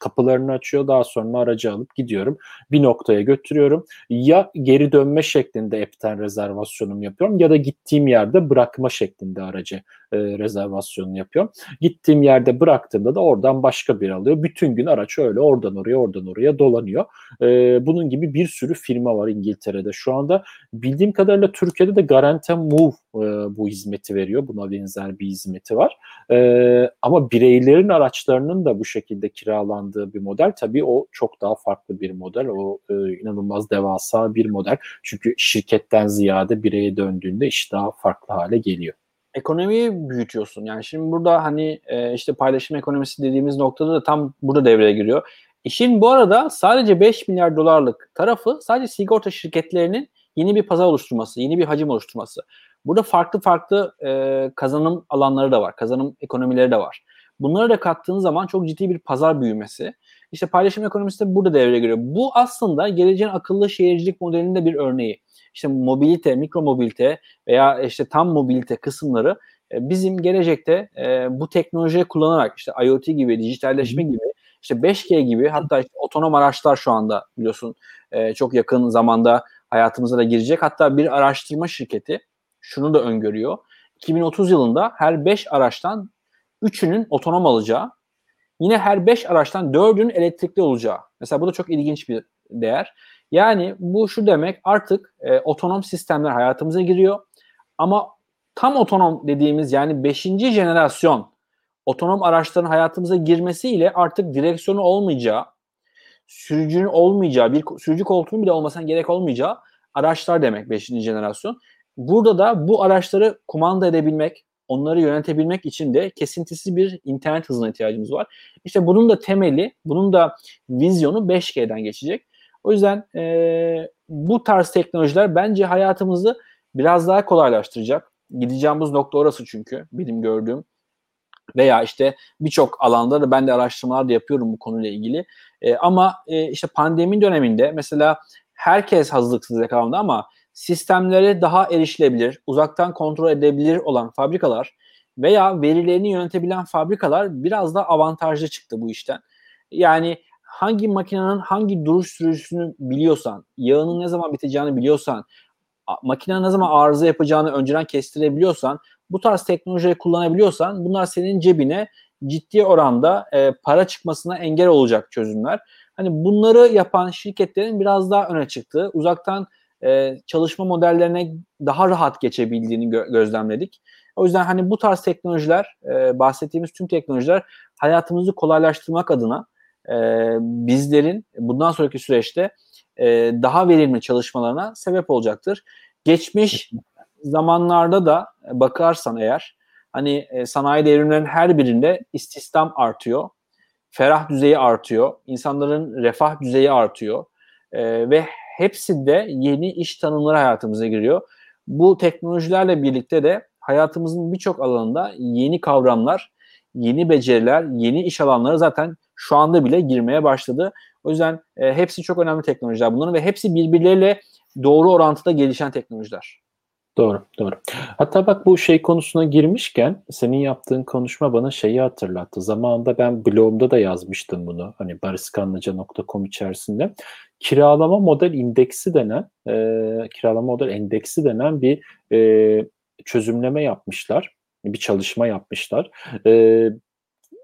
[0.00, 0.88] kapılarını açıyor.
[0.88, 2.38] Daha sonra aracı alıp gidiyorum.
[2.70, 3.86] Bir noktaya götürüyorum.
[4.10, 9.82] Ya geri dönme şeklinde app'ten rezervasyonum yapıyorum ya da gittiğim yerde bırakma şeklinde aracı
[10.12, 11.52] e, rezervasyonunu yapıyorum.
[11.80, 14.42] Gittiğim yerde bıraktığımda da oradan başka bir alıyor.
[14.42, 17.04] Bütün gün araç öyle oradan oraya oradan oraya dolanıyor.
[17.42, 17.46] E,
[17.86, 20.44] bunun gibi bir sürü firma var İngiltere'de şu anda.
[20.74, 24.48] Bildiğim kadarıyla Türkiye'de de Garante Move e, bu hizmeti veriyor.
[24.48, 25.96] Buna benzer bir hizmeti var.
[26.30, 32.00] E, ama bireylerin araçlarının da bu şekilde kiralandığı bir model tabii o çok daha farklı
[32.00, 32.46] bir model.
[32.46, 34.76] O e, inanılmaz devasa bir model.
[35.02, 38.94] Çünkü şirketten ziyade bireye döndüğünde iş daha farklı hale geliyor
[39.34, 40.64] ekonomiyi büyütüyorsun.
[40.64, 45.28] Yani şimdi burada hani e, işte paylaşım ekonomisi dediğimiz noktada da tam burada devreye giriyor.
[45.64, 51.40] İşin bu arada sadece 5 milyar dolarlık tarafı sadece sigorta şirketlerinin yeni bir pazar oluşturması,
[51.40, 52.40] yeni bir hacim oluşturması.
[52.84, 57.04] Burada farklı farklı e, kazanım alanları da var, kazanım ekonomileri de var.
[57.42, 59.94] Bunları da kattığınız zaman çok ciddi bir pazar büyümesi.
[60.32, 61.98] İşte paylaşım ekonomisi de burada devreye giriyor.
[62.00, 65.22] Bu aslında geleceğin akıllı şehircilik modelinde bir örneği.
[65.54, 69.38] İşte mobilite, mikro mobilite veya işte tam mobilite kısımları
[69.72, 74.32] e, bizim gelecekte e, bu teknolojiyi kullanarak işte IoT gibi, dijitalleşme gibi,
[74.62, 77.74] işte 5G gibi hatta işte otonom araçlar şu anda biliyorsun
[78.12, 80.62] e, çok yakın zamanda hayatımıza da girecek.
[80.62, 82.20] Hatta bir araştırma şirketi
[82.60, 83.58] şunu da öngörüyor.
[83.96, 86.10] 2030 yılında her 5 araçtan
[86.62, 87.90] 3'ünün otonom alacağı,
[88.60, 90.98] yine her 5 araçtan 4'ünün elektrikli olacağı.
[91.20, 92.94] Mesela bu da çok ilginç bir değer.
[93.30, 97.20] Yani bu şu demek artık e, otonom sistemler hayatımıza giriyor.
[97.78, 98.08] Ama
[98.54, 100.22] tam otonom dediğimiz yani 5.
[100.22, 101.32] jenerasyon
[101.86, 105.44] otonom araçların hayatımıza girmesiyle artık direksiyonu olmayacağı,
[106.26, 109.58] sürücünün olmayacağı, bir sürücü koltuğunun bile olmasına gerek olmayacağı
[109.94, 110.86] araçlar demek 5.
[110.86, 111.58] jenerasyon.
[111.96, 118.12] Burada da bu araçları kumanda edebilmek, onları yönetebilmek için de kesintisiz bir internet hızına ihtiyacımız
[118.12, 118.26] var.
[118.64, 120.36] İşte bunun da temeli, bunun da
[120.70, 122.26] vizyonu 5G'den geçecek.
[122.64, 126.38] O yüzden e, bu tarz teknolojiler bence hayatımızı
[126.74, 128.12] biraz daha kolaylaştıracak.
[128.38, 130.64] Gideceğimiz nokta orası çünkü benim gördüğüm
[131.56, 135.24] veya işte birçok alanda da ben de araştırmalar da yapıyorum bu konuyla ilgili.
[135.62, 138.18] E, ama e, işte pandemi döneminde mesela
[138.54, 144.76] herkes hazırlıksız yakalandı ama sistemleri daha erişilebilir, uzaktan kontrol edebilir olan fabrikalar
[145.18, 149.20] veya verilerini yönetebilen fabrikalar biraz da avantajlı çıktı bu işten.
[149.70, 155.24] Yani hangi makinenin hangi duruş sürücüsünü biliyorsan, yağının ne zaman biteceğini biliyorsan,
[156.02, 158.78] makine ne zaman arıza yapacağını önceden kestirebiliyorsan,
[159.10, 161.88] bu tarz teknolojiyi kullanabiliyorsan bunlar senin cebine
[162.26, 165.60] ciddi oranda e, para çıkmasına engel olacak çözümler.
[165.96, 169.46] Hani bunları yapan şirketlerin biraz daha öne çıktığı, uzaktan
[169.84, 173.82] e, çalışma modellerine daha rahat geçebildiğini gö- gözlemledik.
[174.16, 177.42] O yüzden hani bu tarz teknolojiler, e, bahsettiğimiz tüm teknolojiler
[177.80, 179.46] hayatımızı kolaylaştırmak adına
[179.88, 179.94] e,
[180.40, 182.50] bizlerin bundan sonraki süreçte
[182.96, 183.06] e,
[183.42, 185.64] daha verimli çalışmalarına sebep olacaktır.
[186.04, 186.70] Geçmiş
[187.22, 189.56] zamanlarda da bakarsan eğer
[189.92, 193.28] hani sanayi devrimlerinin her birinde istihdam artıyor.
[193.90, 195.14] Ferah düzeyi artıyor.
[195.26, 197.24] insanların refah düzeyi artıyor.
[197.72, 198.26] E, ve
[198.56, 201.20] hepsinde yeni iş tanımları hayatımıza giriyor.
[201.66, 206.32] Bu teknolojilerle birlikte de hayatımızın birçok alanında yeni kavramlar,
[206.74, 210.72] yeni beceriler, yeni iş alanları zaten şu anda bile girmeye başladı.
[211.04, 214.20] O yüzden e, hepsi çok önemli teknolojiler bunların ve hepsi birbirleriyle
[214.62, 216.42] doğru orantıda gelişen teknolojiler.
[216.98, 217.54] Doğru, doğru.
[217.98, 222.42] Hatta bak bu şey konusuna girmişken senin yaptığın konuşma bana şeyi hatırlattı.
[222.42, 224.74] Zamanında ben blogumda da yazmıştım bunu.
[224.78, 226.94] Hani bariskanlıca.com içerisinde.
[227.42, 231.80] Kiralama model indeksi denen, e, kiralama model endeksi denen bir
[232.12, 232.18] e,
[233.04, 234.34] çözümleme yapmışlar.
[234.64, 235.90] Bir çalışma yapmışlar.
[236.26, 236.70] E,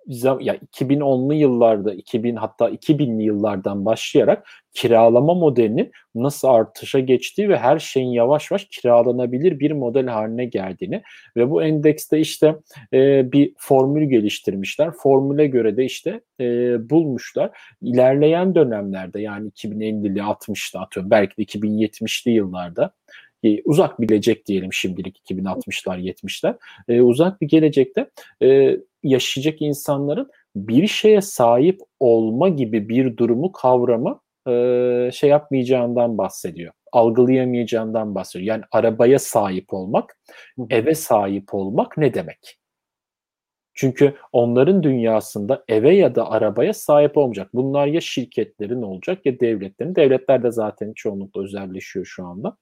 [0.09, 7.79] ya 2010'lu yıllarda 2000 hatta 2000'li yıllardan başlayarak kiralama modelinin nasıl artışa geçtiği ve her
[7.79, 11.03] şeyin yavaş yavaş kiralanabilir bir model haline geldiğini
[11.37, 12.57] ve bu endekste işte
[12.93, 14.91] e, bir formül geliştirmişler.
[14.91, 16.45] Formüle göre de işte e,
[16.91, 17.51] bulmuşlar.
[17.83, 22.93] İlerleyen dönemlerde yani 2050'li 60'lı atıyorum belki de 2070'li yıllarda
[23.43, 26.57] e, uzak bir gelecek diyelim şimdilik 2060'lar 70'ler
[26.89, 28.11] e, uzak bir gelecekte
[28.43, 36.73] e, yaşayacak insanların bir şeye sahip olma gibi bir durumu kavramı e, şey yapmayacağından bahsediyor.
[36.93, 38.57] Algılayamayacağından bahsediyor.
[38.57, 40.19] Yani arabaya sahip olmak,
[40.71, 42.59] eve sahip olmak ne demek?
[43.79, 47.51] Çünkü onların dünyasında eve ya da arabaya sahip olmayacak.
[47.55, 49.95] Bunlar ya şirketlerin olacak ya devletlerin.
[49.95, 52.57] Devletler de zaten çoğunlukla özelleşiyor şu anda.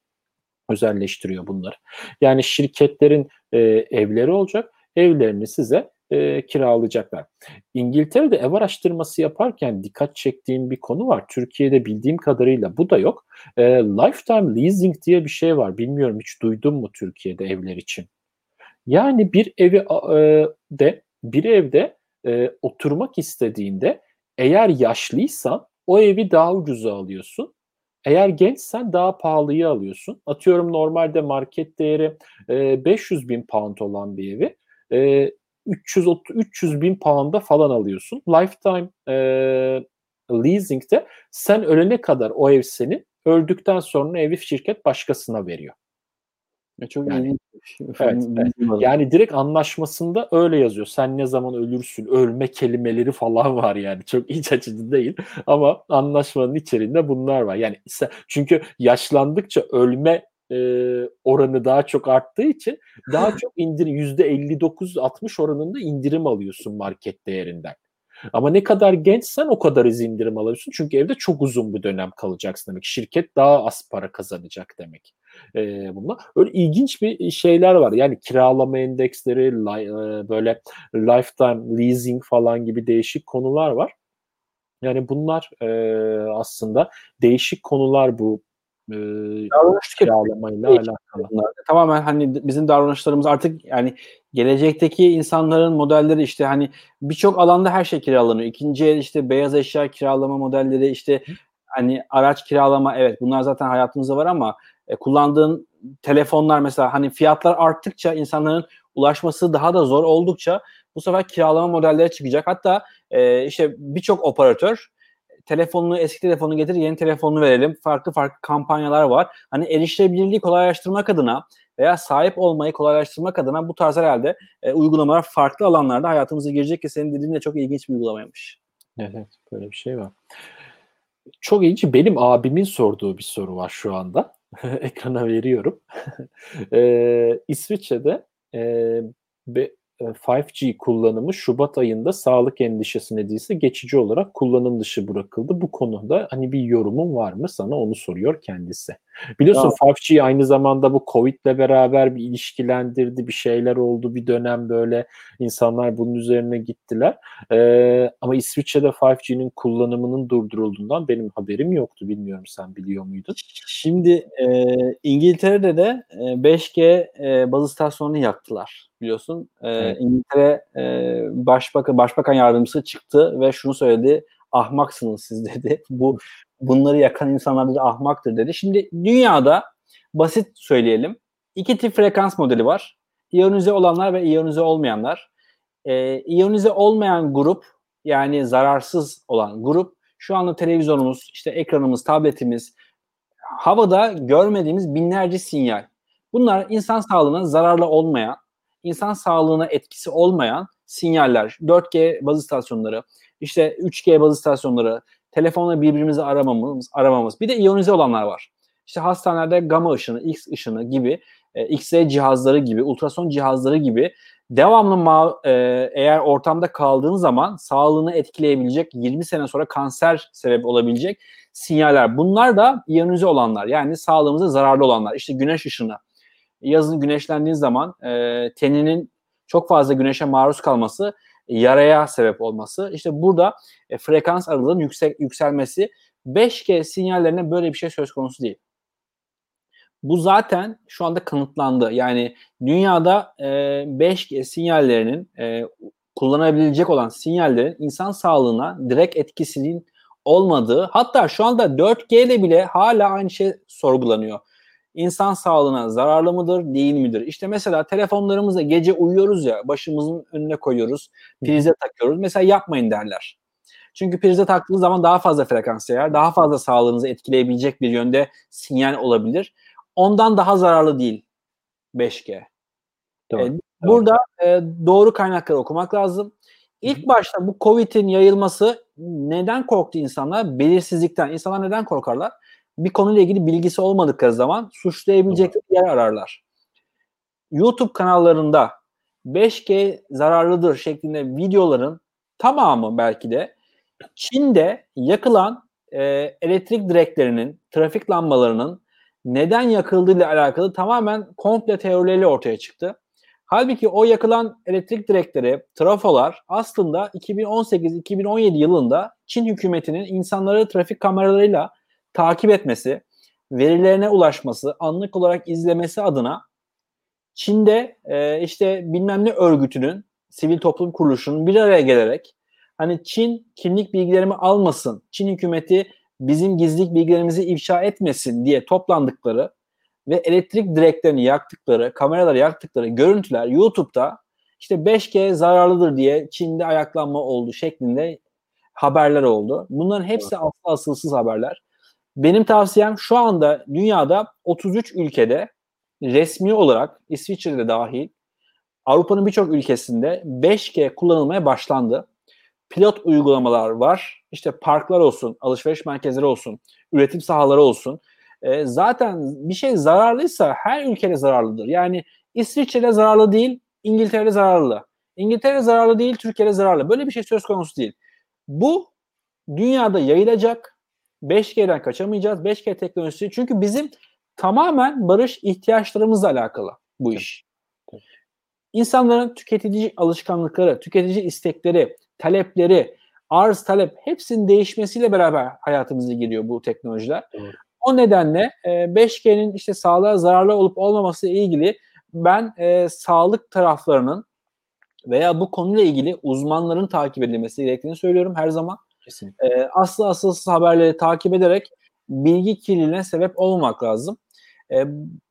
[0.70, 1.74] Özelleştiriyor bunları.
[2.20, 3.58] Yani şirketlerin e,
[3.90, 4.70] evleri olacak.
[4.96, 7.24] Evlerini size e, kiralayacaklar.
[7.74, 11.24] İngiltere'de ev araştırması yaparken dikkat çektiğim bir konu var.
[11.28, 13.26] Türkiye'de bildiğim kadarıyla bu da yok.
[13.56, 15.78] E, lifetime leasing diye bir şey var.
[15.78, 18.06] Bilmiyorum hiç duydun mu Türkiye'de evler için?
[18.86, 19.76] Yani bir evi
[20.16, 21.96] e, de bir evde
[22.26, 24.00] e, oturmak istediğinde
[24.38, 27.54] eğer yaşlıysan o evi daha ucuza alıyorsun.
[28.04, 30.22] Eğer gençsen daha pahalıyı alıyorsun.
[30.26, 32.16] Atıyorum normalde market değeri
[32.50, 34.56] e, 500 bin pound olan bir evi
[34.92, 35.30] e,
[35.66, 38.22] 300 300 bin pound'a falan alıyorsun.
[38.28, 39.14] Lifetime e,
[40.30, 43.06] leasing'de sen ölene kadar o ev senin.
[43.26, 45.74] Öldükten sonra evi şirket başkasına veriyor.
[46.80, 47.36] Ya çok yani,
[47.80, 48.52] evet, evet.
[48.80, 50.86] Yani direkt anlaşmasında öyle yazıyor.
[50.86, 54.04] Sen ne zaman ölürsün, ölme kelimeleri falan var yani.
[54.04, 57.56] Çok iç açıcı değil ama anlaşmanın içerisinde bunlar var.
[57.56, 57.80] Yani
[58.28, 60.58] çünkü yaşlandıkça ölme e,
[61.24, 62.78] oranı daha çok arttığı için
[63.12, 67.74] daha çok indirim %59-60 oranında indirim alıyorsun market değerinden.
[68.32, 70.72] Ama ne kadar gençsen o kadar az indirim alıyorsun.
[70.76, 72.84] Çünkü evde çok uzun bir dönem kalacaksın demek.
[72.84, 75.14] Şirket daha az para kazanacak demek.
[75.56, 76.16] Ee, bunlar.
[76.36, 77.92] Öyle ilginç bir şeyler var.
[77.92, 79.88] Yani kiralama endeksleri, li,
[80.28, 80.60] böyle
[80.94, 83.92] lifetime leasing falan gibi değişik konular var.
[84.82, 85.68] Yani bunlar e,
[86.30, 86.90] aslında
[87.22, 88.42] değişik konular bu
[88.92, 88.96] e,
[89.98, 91.28] kiralamayla alakalı.
[91.30, 91.52] Bunlar.
[91.68, 93.94] Tamamen hani bizim davranışlarımız artık yani
[94.34, 96.70] gelecekteki insanların modelleri işte hani
[97.02, 98.48] birçok alanda her şey kiralanıyor.
[98.48, 101.22] İkinci el işte beyaz eşya kiralama modelleri işte
[101.66, 104.56] hani araç kiralama evet bunlar zaten hayatımızda var ama
[104.88, 105.68] e, kullandığın
[106.02, 108.64] telefonlar mesela hani fiyatlar arttıkça insanların
[108.94, 110.62] ulaşması daha da zor oldukça
[110.94, 112.46] bu sefer kiralama modelleri çıkacak.
[112.46, 114.90] Hatta e, işte birçok operatör
[115.46, 117.76] telefonunu eski telefonunu getir yeni telefonunu verelim.
[117.82, 119.26] Farklı farklı kampanyalar var.
[119.50, 121.46] Hani erişilebilirliği kolaylaştırmak adına
[121.78, 126.88] veya sahip olmayı kolaylaştırmak adına bu tarz herhalde e, uygulamalar farklı alanlarda hayatımıza girecek ki
[126.88, 128.60] senin dediğin de çok ilginç bir uygulamaymış.
[128.98, 130.12] Evet böyle bir şey var.
[131.40, 131.84] Çok ilginç.
[131.84, 134.34] Benim abimin sorduğu bir soru var şu anda.
[134.80, 135.80] Ekrana veriyorum.
[136.72, 139.00] ee, İsviçre'de e,
[139.46, 139.70] be,
[140.00, 145.60] 5G e, kullanımı Şubat ayında sağlık endişesi nedeniyle geçici olarak kullanım dışı bırakıldı.
[145.60, 147.48] Bu konuda hani bir yorumun var mı?
[147.48, 148.96] Sana onu soruyor kendisi.
[149.40, 149.92] Biliyorsun ya.
[149.92, 155.06] 5G aynı zamanda bu Covid'le beraber bir ilişkilendirdi, bir şeyler oldu bir dönem böyle
[155.38, 157.16] insanlar bunun üzerine gittiler.
[157.52, 162.08] Ee, ama İsviçre'de 5G'nin kullanımının durdurulduğundan benim haberim yoktu.
[162.08, 163.34] Bilmiyorum sen biliyor muydun?
[163.66, 169.48] Şimdi e, İngiltere'de de e, 5G e, baz istasyonunu yaktılar biliyorsun.
[169.62, 169.96] E, evet.
[170.00, 174.24] İngiltere e, Başbakan Başbakan yardımcısı çıktı ve şunu söyledi.
[174.52, 175.82] Ahmaksınız siz dedi.
[175.90, 176.18] Bu
[176.60, 178.54] bunları yakan insanlar dedi ahmaktır dedi.
[178.54, 179.64] Şimdi dünyada
[180.14, 181.16] basit söyleyelim.
[181.54, 182.98] iki tip frekans modeli var.
[183.32, 185.30] iyonize olanlar ve iyonize olmayanlar.
[185.84, 187.64] E, iyonize olmayan grup
[188.04, 192.74] yani zararsız olan grup şu anda televizyonumuz, işte ekranımız, tabletimiz,
[193.36, 195.86] havada görmediğimiz binlerce sinyal.
[196.32, 198.36] Bunlar insan sağlığına zararlı olmayan,
[198.82, 201.56] insan sağlığına etkisi olmayan sinyaller.
[201.60, 203.02] 4G baz istasyonları,
[203.40, 205.00] işte 3G baz istasyonları,
[205.36, 207.40] telefonla birbirimizi aramamız, aramamız.
[207.40, 208.50] Bir de iyonize olanlar var.
[208.86, 211.20] İşte hastanelerde gamma ışını, X ışını gibi,
[211.54, 214.12] e, X-ray cihazları gibi, ultrason cihazları gibi
[214.50, 215.52] devamlı ma- e,
[215.94, 221.20] eğer ortamda kaldığın zaman sağlığını etkileyebilecek 20 sene sonra kanser sebep olabilecek
[221.52, 222.16] sinyaller.
[222.16, 225.14] Bunlar da iyonize olanlar yani sağlığımıza zararlı olanlar.
[225.14, 225.96] İşte güneş ışını.
[226.60, 229.12] Yazın güneşlendiğin zaman e, teninin
[229.46, 231.14] çok fazla güneşe maruz kalması
[231.48, 232.90] yaraya sebep olması.
[232.94, 233.54] İşte burada
[233.90, 235.90] e, frekans aralığının yüksek yükselmesi
[236.26, 238.56] 5G sinyallerine böyle bir şey söz konusu değil.
[240.02, 241.92] Bu zaten şu anda kanıtlandı.
[241.92, 242.36] Yani
[242.66, 245.62] dünyada e, 5G sinyallerinin e,
[246.16, 249.86] kullanabilecek olan sinyallerin insan sağlığına direkt etkisinin
[250.24, 254.40] olmadığı hatta şu anda 4G ile bile hala aynı şey sorgulanıyor.
[254.96, 257.20] İnsan sağlığına zararlı mıdır, değil midir?
[257.20, 261.08] İşte mesela telefonlarımızda gece uyuyoruz ya, başımızın önüne koyuyoruz,
[261.44, 262.18] prize takıyoruz.
[262.18, 263.38] Mesela yapmayın derler.
[263.94, 268.94] Çünkü prize taktığınız zaman daha fazla frekans yayar, daha fazla sağlığınızı etkileyebilecek bir yönde sinyal
[268.94, 269.52] olabilir
[269.96, 271.24] ondan daha zararlı değil
[271.94, 272.42] 5G.
[273.30, 273.42] Doğru.
[273.42, 276.32] Ee, burada e, doğru kaynakları okumak lazım.
[276.82, 280.58] İlk başta bu Covid'in yayılması neden korktu insanlar?
[280.58, 281.32] Belirsizlikten.
[281.32, 282.32] İnsanlar neden korkarlar?
[282.78, 286.44] Bir konuyla ilgili bilgisi olmadıkları zaman suçlayabilecekleri yer ararlar.
[287.50, 288.70] YouTube kanallarında
[289.26, 292.00] 5G zararlıdır şeklinde videoların
[292.38, 293.56] tamamı belki de
[294.14, 296.02] Çin'de yakılan e,
[296.42, 298.82] elektrik direklerinin, trafik lambalarının
[299.24, 303.00] neden yakıldığı ile alakalı tamamen komple teorileri ortaya çıktı.
[303.46, 311.70] Halbuki o yakılan elektrik direkleri, trafolar aslında 2018-2017 yılında Çin hükümetinin insanları trafik kameralarıyla
[312.16, 313.02] takip etmesi,
[313.52, 316.42] verilerine ulaşması, anlık olarak izlemesi adına
[317.34, 322.34] Çin'de e, işte bilmem ne örgütünün, sivil toplum kuruluşunun bir araya gelerek
[322.78, 325.86] hani Çin kimlik bilgilerimi almasın, Çin hükümeti
[326.20, 329.50] bizim gizlilik bilgilerimizi ifşa etmesin diye toplandıkları
[330.08, 334.18] ve elektrik direklerini yaktıkları, kameraları yaktıkları görüntüler YouTube'da
[334.60, 338.18] işte 5G zararlıdır diye Çin'de ayaklanma oldu şeklinde
[338.72, 339.66] haberler oldu.
[339.70, 341.62] Bunların hepsi aslı asılsız haberler.
[342.16, 345.48] Benim tavsiyem şu anda dünyada 33 ülkede
[346.02, 348.08] resmi olarak İsviçre'de dahil
[348.84, 352.08] Avrupa'nın birçok ülkesinde 5G kullanılmaya başlandı
[352.70, 354.22] pilot uygulamalar var.
[354.32, 356.58] İşte parklar olsun, alışveriş merkezleri olsun,
[356.92, 358.00] üretim sahaları olsun.
[358.42, 361.64] E, zaten bir şey zararlıysa her ülkede zararlıdır.
[361.64, 362.04] Yani
[362.34, 364.86] İsviçre'de zararlı değil, İngiltere'de zararlı.
[365.16, 366.88] İngiltere zararlı değil, Türkiye'de zararlı.
[366.88, 367.92] Böyle bir şey söz konusu değil.
[368.48, 368.90] Bu
[369.56, 370.75] dünyada yayılacak.
[371.22, 372.40] 5G'den kaçamayacağız.
[372.40, 373.30] 5G teknolojisi.
[373.30, 373.90] Çünkü bizim
[374.36, 377.46] tamamen barış ihtiyaçlarımızla alakalı bu iş.
[378.72, 382.96] İnsanların tüketici alışkanlıkları, tüketici istekleri, talepleri,
[383.30, 387.24] arz talep hepsinin değişmesiyle beraber hayatımıza giriyor bu teknolojiler.
[387.32, 387.54] Evet.
[387.80, 391.78] O nedenle e, 5G'nin işte sağlığa zararlı olup olmaması ile ilgili
[392.14, 394.24] ben e, sağlık taraflarının
[395.06, 398.78] veya bu konuyla ilgili uzmanların takip edilmesi gerektiğini söylüyorum her zaman.
[399.06, 399.46] Kesinlikle.
[399.46, 401.70] E, aslı asılsız haberleri takip ederek
[402.08, 404.18] bilgi kirliliğine sebep olmamak lazım.
[404.72, 404.84] E,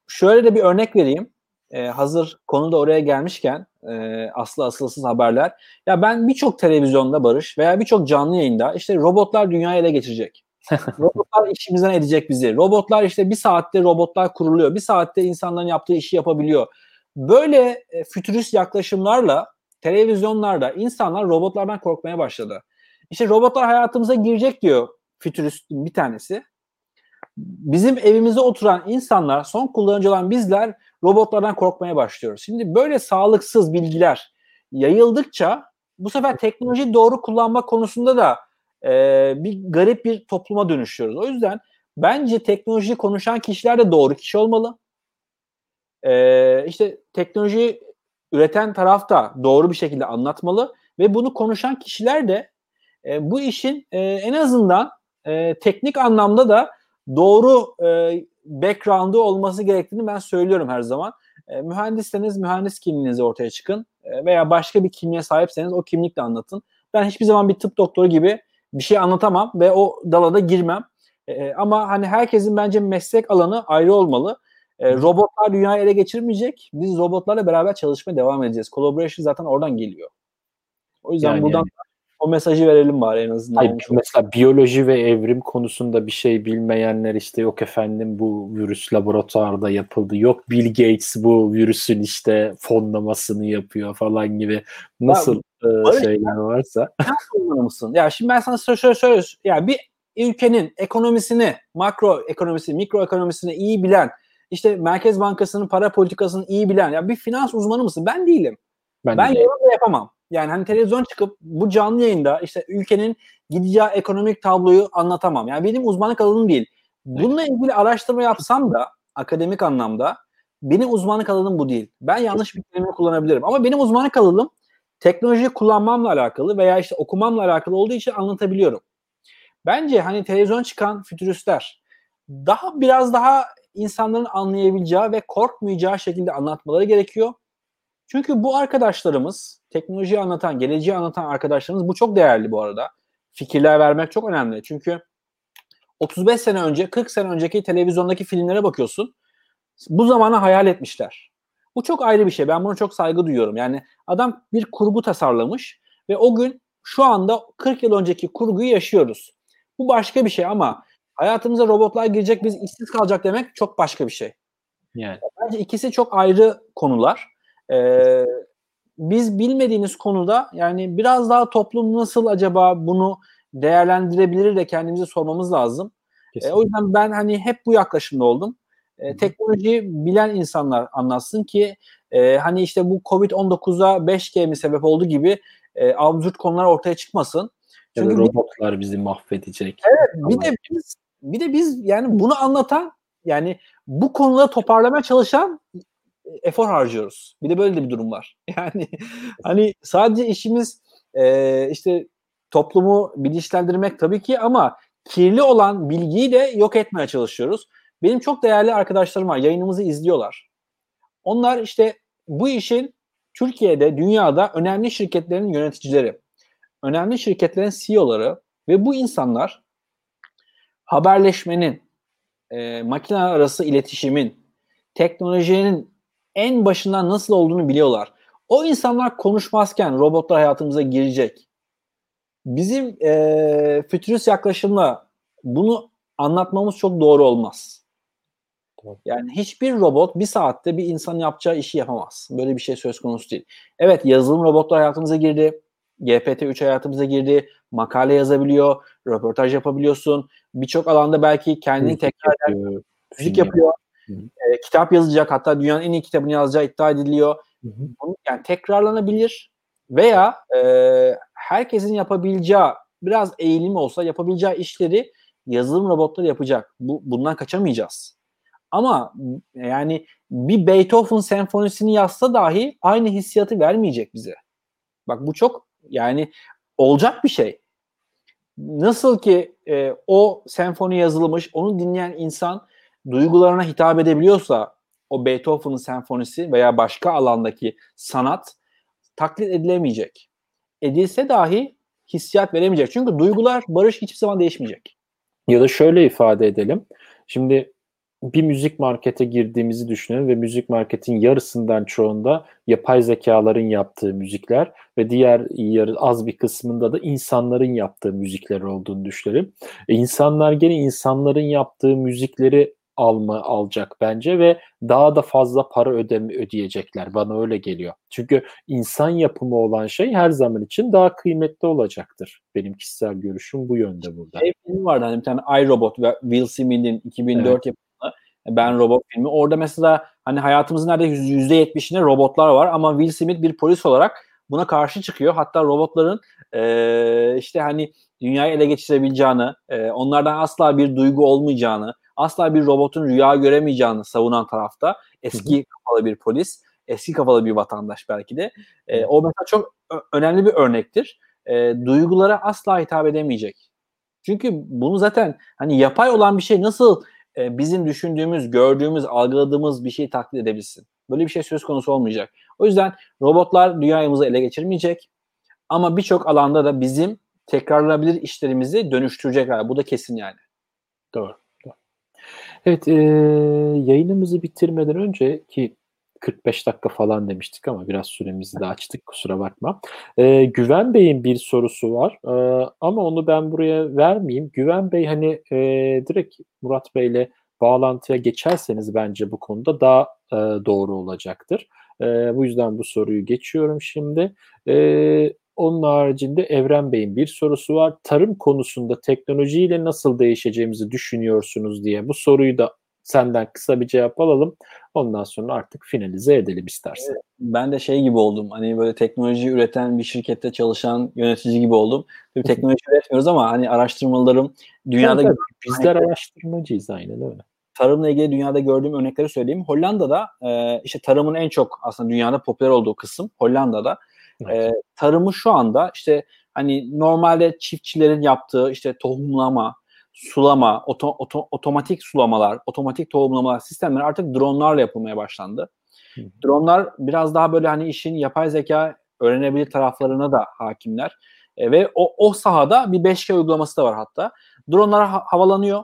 [0.07, 1.29] şöyle de bir örnek vereyim.
[1.71, 5.51] E, hazır konu da oraya gelmişken e, aslı asılsız haberler.
[5.87, 10.43] Ya ben birçok televizyonda Barış veya birçok canlı yayında işte robotlar dünyayı ele geçirecek.
[10.99, 12.55] robotlar işimizden edecek bizi.
[12.55, 14.75] Robotlar işte bir saatte robotlar kuruluyor.
[14.75, 16.67] Bir saatte insanların yaptığı işi yapabiliyor.
[17.17, 19.47] Böyle e, fütürist yaklaşımlarla
[19.81, 22.63] televizyonlarda insanlar robotlardan korkmaya başladı.
[23.09, 24.87] İşte robotlar hayatımıza girecek diyor
[25.19, 26.43] fütüristin bir tanesi.
[27.37, 32.41] Bizim evimizde oturan insanlar, son kullanıcı olan bizler robotlardan korkmaya başlıyoruz.
[32.41, 34.33] Şimdi böyle sağlıksız bilgiler
[34.71, 35.65] yayıldıkça
[35.99, 38.39] bu sefer teknolojiyi doğru kullanma konusunda da
[38.85, 41.17] e, bir garip bir topluma dönüşüyoruz.
[41.17, 41.59] O yüzden
[41.97, 44.77] bence teknoloji konuşan kişiler de doğru kişi olmalı.
[46.03, 47.81] E, işte teknolojiyi
[48.31, 52.51] üreten taraf da doğru bir şekilde anlatmalı ve bunu konuşan kişiler de
[53.05, 54.91] e, bu işin e, en azından
[55.25, 56.71] e, teknik anlamda da
[57.15, 61.13] doğru e, background'ı olması gerektiğini ben söylüyorum her zaman.
[61.47, 66.63] E, mühendisseniz mühendis kimliğinizi ortaya çıkın e, veya başka bir kimliğe sahipseniz o kimlikle anlatın.
[66.93, 68.41] Ben hiçbir zaman bir tıp doktoru gibi
[68.73, 70.83] bir şey anlatamam ve o dala da girmem.
[71.27, 74.39] E, ama hani herkesin bence meslek alanı ayrı olmalı.
[74.79, 76.69] E, robotlar dünyayı ele geçirmeyecek.
[76.73, 78.69] Biz robotlarla beraber çalışmaya devam edeceğiz.
[78.69, 80.09] Collaboration zaten oradan geliyor.
[81.03, 81.84] O yüzden yani, buradan yani.
[82.25, 83.65] O mesajı verelim bari en azından.
[83.65, 89.69] Hayır, mesela biyoloji ve evrim konusunda bir şey bilmeyenler işte yok efendim bu virüs laboratuvarda
[89.69, 90.17] yapıldı.
[90.17, 94.63] Yok Bill Gates bu virüsün işte fonlamasını yapıyor falan gibi
[94.99, 96.89] nasıl ya, e, şeyler varsa.
[97.37, 97.93] Mısın?
[97.93, 99.77] Ya şimdi ben sana şöyle şöyle ya bir
[100.17, 104.09] ülkenin ekonomisini, makro ekonomisini, mikro ekonomisini iyi bilen,
[104.51, 108.05] işte Merkez Bankası'nın para politikasını iyi bilen, ya bir finans uzmanı mısın?
[108.05, 108.57] Ben değilim.
[109.05, 110.14] Ben, ben de yorum da yapamam.
[110.35, 113.15] Yani hani televizyon çıkıp bu canlı yayında işte ülkenin
[113.49, 115.47] gideceği ekonomik tabloyu anlatamam.
[115.47, 116.65] Yani benim uzmanlık alanım değil.
[117.05, 120.17] Bununla ilgili araştırma yapsam da akademik anlamda
[120.61, 121.91] benim uzmanlık alanım bu değil.
[122.01, 123.45] Ben yanlış bir kelime kullanabilirim.
[123.45, 124.49] Ama benim uzmanlık alanım
[124.99, 128.79] teknolojiyi kullanmamla alakalı veya işte okumamla alakalı olduğu için anlatabiliyorum.
[129.65, 131.81] Bence hani televizyon çıkan fütüristler
[132.29, 137.33] daha biraz daha insanların anlayabileceği ve korkmayacağı şekilde anlatmaları gerekiyor.
[138.07, 142.89] Çünkü bu arkadaşlarımız, teknolojiyi anlatan, geleceği anlatan arkadaşlarımız bu çok değerli bu arada.
[143.33, 144.63] Fikirler vermek çok önemli.
[144.63, 145.01] Çünkü
[145.99, 149.15] 35 sene önce, 40 sene önceki televizyondaki filmlere bakıyorsun.
[149.89, 151.31] Bu zamana hayal etmişler.
[151.75, 152.47] Bu çok ayrı bir şey.
[152.47, 153.57] Ben buna çok saygı duyuyorum.
[153.57, 155.79] Yani adam bir kurgu tasarlamış
[156.09, 159.31] ve o gün şu anda 40 yıl önceki kurguyu yaşıyoruz.
[159.79, 160.83] Bu başka bir şey ama
[161.15, 164.33] hayatımıza robotlar girecek biz işsiz kalacak demek çok başka bir şey.
[164.95, 165.19] Yani.
[165.41, 167.34] Bence ikisi çok ayrı konular.
[167.71, 168.25] Ee,
[168.97, 173.19] biz bilmediğiniz konuda yani biraz daha toplum nasıl acaba bunu
[173.53, 175.91] değerlendirebilir de kendimize sormamız lazım.
[176.41, 178.55] E, o yüzden ben hani hep bu yaklaşımda oldum.
[178.99, 181.77] E, teknolojiyi bilen insanlar anlatsın ki
[182.11, 185.41] e, hani işte bu Covid-19'a 5G mi sebep oldu gibi
[185.75, 187.49] e, absürt konular ortaya çıkmasın.
[187.97, 189.81] Çünkü ya robotlar bir, bizi mahvedecek.
[189.87, 192.91] Evet, bir de biz bir de biz yani bunu anlatan
[193.25, 195.59] yani bu konuları toparlamaya çalışan
[196.43, 197.35] efor harcıyoruz.
[197.43, 198.37] Bir de böyle de bir durum var.
[198.57, 198.87] Yani
[199.43, 200.81] hani sadece işimiz
[201.13, 202.07] e, işte
[202.51, 204.77] toplumu bilinçlendirmek tabii ki ama
[205.09, 207.67] kirli olan bilgiyi de yok etmeye çalışıyoruz.
[208.03, 209.37] Benim çok değerli arkadaşlarım var.
[209.37, 210.49] Yayınımızı izliyorlar.
[211.23, 211.97] Onlar işte
[212.27, 212.95] bu işin
[213.33, 216.19] Türkiye'de, dünyada önemli şirketlerin yöneticileri,
[216.83, 219.63] önemli şirketlerin CEO'ları ve bu insanlar
[220.85, 221.81] haberleşmenin,
[222.51, 224.45] e, makine arası iletişimin,
[224.93, 225.94] teknolojinin
[226.35, 228.13] en başından nasıl olduğunu biliyorlar.
[228.47, 231.47] O insanlar konuşmazken robotlar hayatımıza girecek.
[232.45, 235.07] Bizim e, fütürist yaklaşımla
[235.43, 237.85] bunu anlatmamız çok doğru olmaz.
[239.05, 242.27] Yani hiçbir robot bir saatte bir insanın yapacağı işi yapamaz.
[242.31, 243.45] Böyle bir şey söz konusu değil.
[243.79, 245.61] Evet yazılım robotlar hayatımıza girdi.
[246.01, 247.49] GPT-3 hayatımıza girdi.
[247.71, 248.83] Makale yazabiliyor.
[249.07, 250.29] Röportaj yapabiliyorsun.
[250.53, 252.35] Birçok alanda belki kendini tekrar.
[253.19, 253.73] Müzik yapıyor.
[254.13, 255.31] E, kitap yazacak.
[255.31, 257.35] Hatta dünyanın en iyi kitabını yazacağı iddia ediliyor.
[257.63, 257.87] Hı hı.
[258.01, 259.51] Bunu, yani tekrarlanabilir
[259.89, 260.61] veya e,
[261.33, 262.63] herkesin yapabileceği
[263.01, 265.13] biraz eğilim olsa yapabileceği işleri
[265.47, 266.75] yazılım robotları yapacak.
[266.79, 268.17] Bu, bundan kaçamayacağız.
[268.71, 269.13] Ama
[269.55, 274.35] yani bir Beethoven senfonisini yazsa dahi aynı hissiyatı vermeyecek bize.
[275.07, 276.31] Bak bu çok yani
[276.77, 277.61] olacak bir şey.
[278.57, 282.67] Nasıl ki e, o senfoni yazılmış, onu dinleyen insan
[283.11, 284.75] duygularına hitap edebiliyorsa
[285.09, 288.55] o Beethoven'ın senfonisi veya başka alandaki sanat
[289.15, 290.29] taklit edilemeyecek.
[290.81, 291.75] Edilse dahi
[292.13, 292.91] hissiyat veremeyecek.
[292.91, 294.97] Çünkü duygular, barış hiçbir zaman değişmeyecek.
[295.47, 296.85] Ya da şöyle ifade edelim.
[297.27, 297.73] Şimdi
[298.23, 305.09] bir müzik markete girdiğimizi düşünelim ve müzik marketin yarısından çoğunda yapay zekaların yaptığı müzikler ve
[305.09, 309.53] diğer yarı az bir kısmında da insanların yaptığı müzikler olduğunu düşünelim.
[309.89, 316.35] E insanlar gene insanların yaptığı müzikleri alma alacak bence ve daha da fazla para ödeme
[316.35, 317.13] ödeyecekler.
[317.13, 317.93] Bana öyle geliyor.
[318.09, 322.41] Çünkü insan yapımı olan şey her zaman için daha kıymetli olacaktır.
[322.55, 324.39] Benim kişisel görüşüm bu yönde burada.
[324.39, 327.65] Şey film vardı hani bir tane iRobot ve Will Smith'in 2004 evet.
[327.65, 328.13] yapımı
[328.49, 329.27] Ben Robot filmi.
[329.27, 334.67] Orada mesela hani hayatımızın neredeyse %70'inde robotlar var ama Will Smith bir polis olarak buna
[334.67, 335.33] karşı çıkıyor.
[335.33, 336.19] Hatta robotların
[336.53, 343.07] e, işte hani dünyayı ele geçirebileceğini, e, onlardan asla bir duygu olmayacağını, asla bir robotun
[343.07, 348.51] rüya göremeyeceğini savunan tarafta eski kafalı bir polis, eski kafalı bir vatandaş belki de.
[348.87, 349.75] E, o mesela çok
[350.13, 351.19] önemli bir örnektir.
[351.45, 353.69] E, duygulara asla hitap edemeyecek.
[354.23, 357.03] Çünkü bunu zaten hani yapay olan bir şey nasıl
[357.37, 360.87] e, bizim düşündüğümüz, gördüğümüz, algıladığımız bir şeyi taklit edebilsin?
[361.09, 362.33] Böyle bir şey söz konusu olmayacak.
[362.59, 365.09] O yüzden robotlar dünyamızı ele geçirmeyecek.
[365.69, 369.69] Ama birçok alanda da bizim tekrarlanabilir işlerimizi dönüştürecekler.
[369.69, 370.37] Bu da kesin yani.
[371.15, 371.44] Doğru.
[372.65, 372.93] Evet, e,
[373.85, 375.75] yayınımızı bitirmeden önce ki
[376.19, 379.81] 45 dakika falan demiştik ama biraz süremizi de açtık kusura bakma.
[380.17, 384.49] E, Güven Bey'in bir sorusu var e, ama onu ben buraya vermeyeyim.
[384.53, 385.57] Güven Bey hani e,
[386.07, 387.29] direkt Murat Bey'le
[387.61, 391.67] bağlantıya geçerseniz bence bu konuda daha e, doğru olacaktır.
[392.01, 392.05] E,
[392.35, 394.35] bu yüzden bu soruyu geçiyorum şimdi.
[394.67, 394.73] E,
[395.55, 397.93] onun haricinde Evren Bey'in bir sorusu var.
[398.03, 402.07] Tarım konusunda teknolojiyle nasıl değişeceğimizi düşünüyorsunuz diye.
[402.07, 404.55] Bu soruyu da senden kısa bir cevap alalım.
[404.93, 407.15] Ondan sonra artık finalize edelim istersen.
[407.39, 408.49] Ben de şey gibi oldum.
[408.49, 412.05] Hani böyle teknoloji üreten bir şirkette çalışan yönetici gibi oldum.
[412.33, 414.53] Tabii teknoloji üretmiyoruz ama hani araştırmalarım
[414.91, 415.35] dünyada tabii,
[415.67, 417.41] bizler hani, araştırmacıyız aynen öyle.
[417.77, 419.63] Tarımla ilgili dünyada gördüğüm örnekleri söyleyeyim.
[419.63, 423.97] Hollanda'da e, işte tarımın en çok aslında dünyada popüler olduğu kısım Hollanda'da.
[424.41, 424.71] Evet.
[424.71, 429.75] E, tarımı şu anda işte hani normalde çiftçilerin yaptığı işte tohumlama,
[430.13, 435.69] sulama, oto, oto, otomatik sulamalar, otomatik tohumlamalar sistemleri artık dronlarla yapılmaya başlandı.
[436.15, 436.21] Hı.
[436.45, 441.17] Dronlar biraz daha böyle hani işin yapay zeka öğrenebilir taraflarına da hakimler.
[441.57, 444.31] E, ve o, o sahada bir 5G uygulaması da var hatta.
[444.71, 445.83] Dronlar ha- havalanıyor.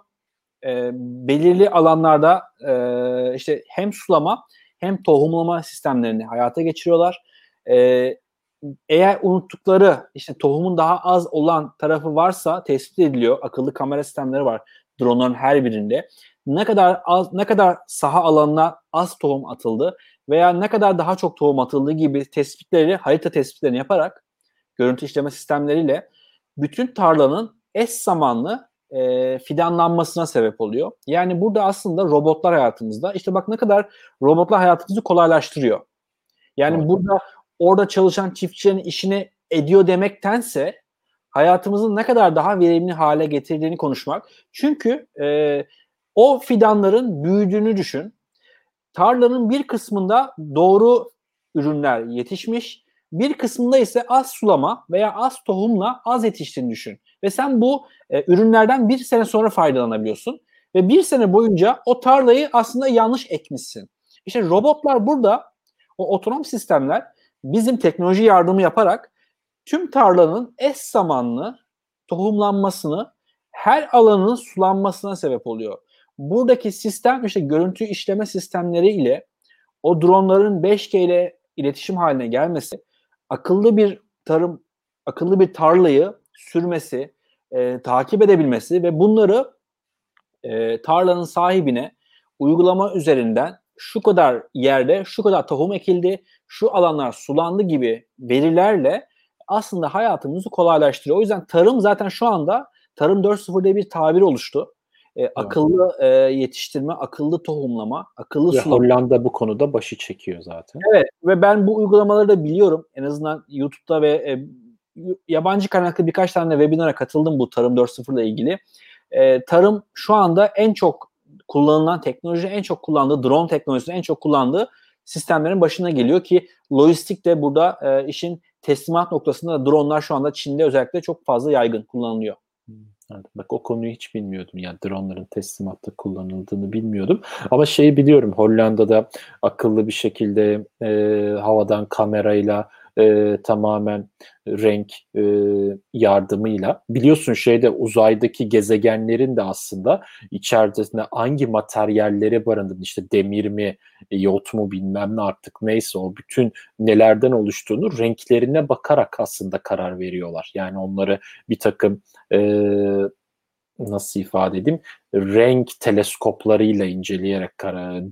[0.65, 4.43] E, belirli alanlarda e, işte hem sulama
[4.79, 7.21] hem tohumlama sistemlerini hayata geçiriyorlar.
[7.69, 7.75] E,
[8.89, 13.37] eğer unuttukları işte tohumun daha az olan tarafı varsa tespit ediliyor.
[13.41, 14.61] Akıllı kamera sistemleri var
[15.01, 16.09] dronların her birinde.
[16.45, 19.97] Ne kadar az ne kadar saha alanına az tohum atıldı
[20.29, 24.23] veya ne kadar daha çok tohum atıldığı gibi tespitleri, harita tespitlerini yaparak
[24.75, 26.09] görüntü işleme sistemleriyle
[26.57, 30.91] bütün tarlanın eş zamanlı e, fidanlanmasına sebep oluyor.
[31.07, 33.13] Yani burada aslında robotlar hayatımızda.
[33.13, 33.89] İşte bak ne kadar
[34.21, 35.81] robotlar hayatımızı kolaylaştırıyor.
[36.57, 36.89] Yani evet.
[36.89, 37.19] burada
[37.61, 40.81] orada çalışan çiftçilerin işini ediyor demektense
[41.29, 44.29] hayatımızın ne kadar daha verimli hale getirdiğini konuşmak.
[44.51, 45.65] Çünkü e,
[46.15, 48.13] o fidanların büyüdüğünü düşün.
[48.93, 51.11] Tarlanın bir kısmında doğru
[51.55, 56.99] ürünler yetişmiş, bir kısmında ise az sulama veya az tohumla az yetiştiğini düşün.
[57.23, 60.41] Ve sen bu e, ürünlerden bir sene sonra faydalanabiliyorsun.
[60.75, 63.89] Ve bir sene boyunca o tarlayı aslında yanlış ekmişsin.
[64.25, 65.43] İşte robotlar burada,
[65.97, 69.11] o otonom sistemler bizim teknoloji yardımı yaparak
[69.65, 71.59] tüm tarlanın eş zamanlı
[72.07, 73.13] tohumlanmasını
[73.51, 75.77] her alanın sulanmasına sebep oluyor.
[76.17, 79.27] Buradaki sistem işte görüntü işleme sistemleri ile
[79.83, 82.83] o dronların 5G ile iletişim haline gelmesi,
[83.29, 84.63] akıllı bir tarım,
[85.05, 87.13] akıllı bir tarlayı sürmesi,
[87.51, 89.53] e, takip edebilmesi ve bunları
[90.43, 91.95] e, tarlanın sahibine
[92.39, 99.07] uygulama üzerinden şu kadar yerde şu kadar tohum ekildi, şu alanlar sulandı gibi verilerle
[99.47, 101.17] aslında hayatımızı kolaylaştırıyor.
[101.17, 104.73] O yüzden tarım zaten şu anda tarım 4.0 diye bir tabir oluştu.
[105.15, 108.83] E, akıllı e, yetiştirme, akıllı tohumlama, akıllı ve sulama.
[108.83, 110.81] Hollanda bu konuda başı çekiyor zaten.
[110.93, 112.87] Evet ve ben bu uygulamaları da biliyorum.
[112.95, 114.45] En azından YouTube'da ve e,
[115.27, 118.59] yabancı kaynaklı birkaç tane webinara katıldım bu Tarım 4.0 ile ilgili.
[119.11, 121.10] E, tarım şu anda en çok
[121.51, 124.69] kullanılan teknoloji en çok kullandığı drone teknolojisinin en çok kullandığı
[125.05, 130.65] sistemlerin başına geliyor ki lojistik de burada e, işin teslimat noktasında dronlar şu anda Çin'de
[130.65, 132.35] özellikle çok fazla yaygın kullanılıyor.
[132.65, 132.75] Hmm,
[133.13, 134.59] evet, bak o konuyu hiç bilmiyordum.
[134.59, 137.21] Yani dronların teslimatta kullanıldığını bilmiyordum.
[137.51, 139.09] Ama şeyi biliyorum Hollanda'da
[139.41, 140.89] akıllı bir şekilde e,
[141.41, 142.69] havadan kamerayla
[142.99, 144.09] e, tamamen
[144.47, 145.23] renk e,
[145.93, 153.77] yardımıyla biliyorsun şeyde uzaydaki gezegenlerin de aslında içerisinde hangi materyalleri barındığını işte demir mi
[154.11, 160.51] yot mu bilmem ne artık neyse o bütün nelerden oluştuğunu renklerine bakarak aslında karar veriyorlar.
[160.55, 161.19] Yani onları
[161.49, 162.01] bir takım
[162.33, 162.37] e,
[163.79, 164.79] nasıl ifade edeyim
[165.15, 167.51] renk teleskoplarıyla inceleyerek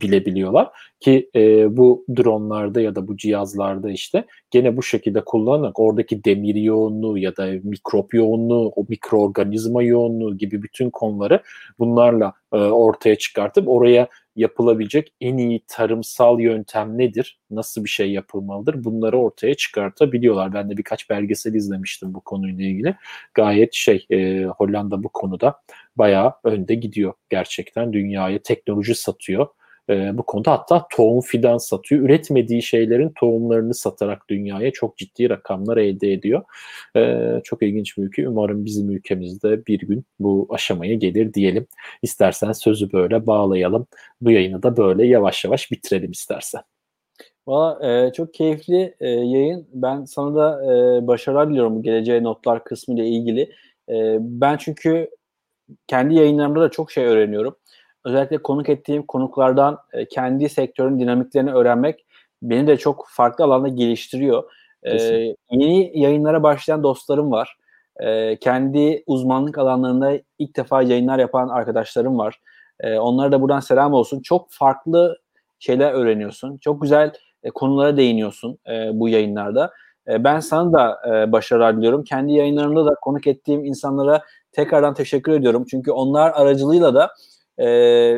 [0.02, 0.70] bilebiliyorlar.
[1.00, 6.56] Ki e, bu dronlarda ya da bu cihazlarda işte gene bu şekilde kullanarak oradaki demir
[6.56, 11.42] yoğunluğu ya da mikrop yoğunluğu, o mikroorganizma yoğunluğu gibi bütün konuları
[11.80, 14.08] bunlarla e, ortaya çıkartıp oraya
[14.40, 17.40] yapılabilecek en iyi tarımsal yöntem nedir?
[17.52, 18.84] Nasıl bir şey yapılmalıdır?
[18.84, 20.54] Bunları ortaya çıkartabiliyorlar.
[20.54, 22.96] Ben de birkaç belgesel izlemiştim bu konuyla ilgili.
[23.34, 25.62] Gayet şey e, Hollanda bu konuda
[25.96, 27.94] bayağı önde gidiyor gerçekten.
[27.94, 29.48] Dünyaya teknoloji satıyor.
[29.90, 32.02] E, bu konuda hatta tohum fidan satıyor.
[32.02, 36.44] Üretmediği şeylerin tohumlarını satarak dünyaya çok ciddi rakamlar elde ediyor.
[36.96, 38.30] E, çok ilginç bir ülke.
[38.30, 41.68] Umarım bizim ülkemizde bir gün bu aşamaya gelir diyelim.
[42.02, 43.88] İstersen sözü böyle bağlayalım.
[44.22, 46.62] Bu yayını da böyle yavaş yavaş bitirelim istersen.
[47.48, 49.68] Valla e, çok keyifli e, yayın.
[49.74, 53.42] Ben sana da e, başarılar diliyorum geleceğe notlar kısmı ile ilgili.
[53.90, 55.10] E, ben çünkü
[55.88, 57.56] kendi yayınlarımda da çok şey öğreniyorum.
[58.06, 62.06] Özellikle konuk ettiğim konuklardan e, kendi sektörün dinamiklerini öğrenmek
[62.42, 64.44] beni de çok farklı alanda geliştiriyor.
[64.84, 64.96] E,
[65.52, 67.58] yeni yayınlara başlayan dostlarım var.
[68.00, 72.40] E, kendi uzmanlık alanlarında ilk defa yayınlar yapan arkadaşlarım var.
[72.80, 74.22] E, onlara da buradan selam olsun.
[74.22, 75.18] Çok farklı
[75.60, 76.58] şeyler öğreniyorsun.
[76.58, 79.72] Çok güzel e, konulara değiniyorsun e, bu yayınlarda.
[80.08, 82.04] E, ben sana da e, başarılar diliyorum.
[82.04, 85.66] Kendi yayınlarımda da konuk ettiğim insanlara tekrardan teşekkür ediyorum.
[85.70, 87.12] Çünkü onlar aracılığıyla da
[87.60, 87.66] e,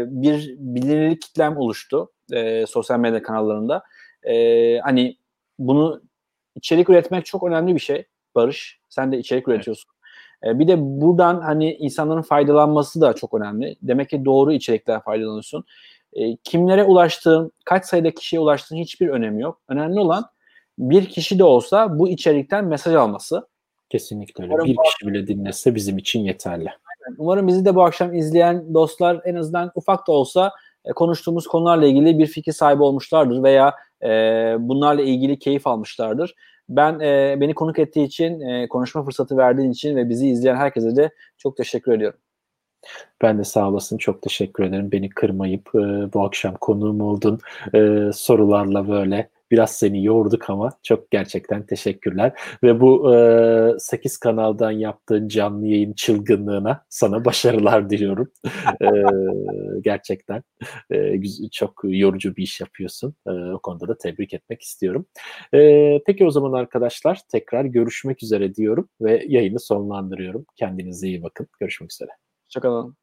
[0.07, 3.83] bir bilinirlik kitlem oluştu e, sosyal medya kanallarında.
[4.23, 5.17] E, hani
[5.59, 6.01] bunu
[6.55, 8.79] içerik üretmek çok önemli bir şey Barış.
[8.89, 9.55] Sen de içerik evet.
[9.55, 9.91] üretiyorsun.
[10.45, 13.75] E, bir de buradan hani insanların faydalanması da çok önemli.
[13.81, 15.63] Demek ki doğru içerikler faydalanıyorsun.
[16.13, 19.61] E, kimlere ulaştığın, kaç sayıda kişiye ulaştığın hiçbir önemi yok.
[19.67, 20.25] Önemli olan
[20.79, 23.47] bir kişi de olsa bu içerikten mesaj alması.
[23.89, 24.53] Kesinlikle öyle.
[24.53, 26.69] Umarım bir kişi bile dinlese bizim için yeterli.
[27.17, 30.51] Umarım bizi de bu akşam izleyen dostlar en azından ufak da olsa
[30.85, 34.07] e, konuştuğumuz konularla ilgili bir fikir sahibi olmuşlardır veya e,
[34.59, 36.35] bunlarla ilgili keyif almışlardır.
[36.69, 41.09] Ben e, beni konuk ettiği için, konuşma fırsatı verdiğin için ve bizi izleyen herkese de
[41.37, 42.19] çok teşekkür ediyorum.
[43.21, 43.97] Ben de sağ olasın.
[43.97, 44.91] Çok teşekkür ederim.
[44.91, 45.79] Beni kırmayıp e,
[46.13, 47.39] bu akşam konuğum oldun.
[47.75, 52.31] E, sorularla böyle Biraz seni yorduk ama çok gerçekten teşekkürler.
[52.63, 58.31] Ve bu e, 8 kanaldan yaptığın canlı yayın çılgınlığına sana başarılar diliyorum.
[58.81, 58.89] e,
[59.81, 60.43] gerçekten
[60.93, 61.21] e,
[61.51, 63.15] çok yorucu bir iş yapıyorsun.
[63.27, 65.05] E, o konuda da tebrik etmek istiyorum.
[65.53, 70.45] E, peki o zaman arkadaşlar tekrar görüşmek üzere diyorum ve yayını sonlandırıyorum.
[70.55, 71.47] Kendinize iyi bakın.
[71.59, 72.09] Görüşmek üzere.
[72.45, 73.00] Hoşçakalın.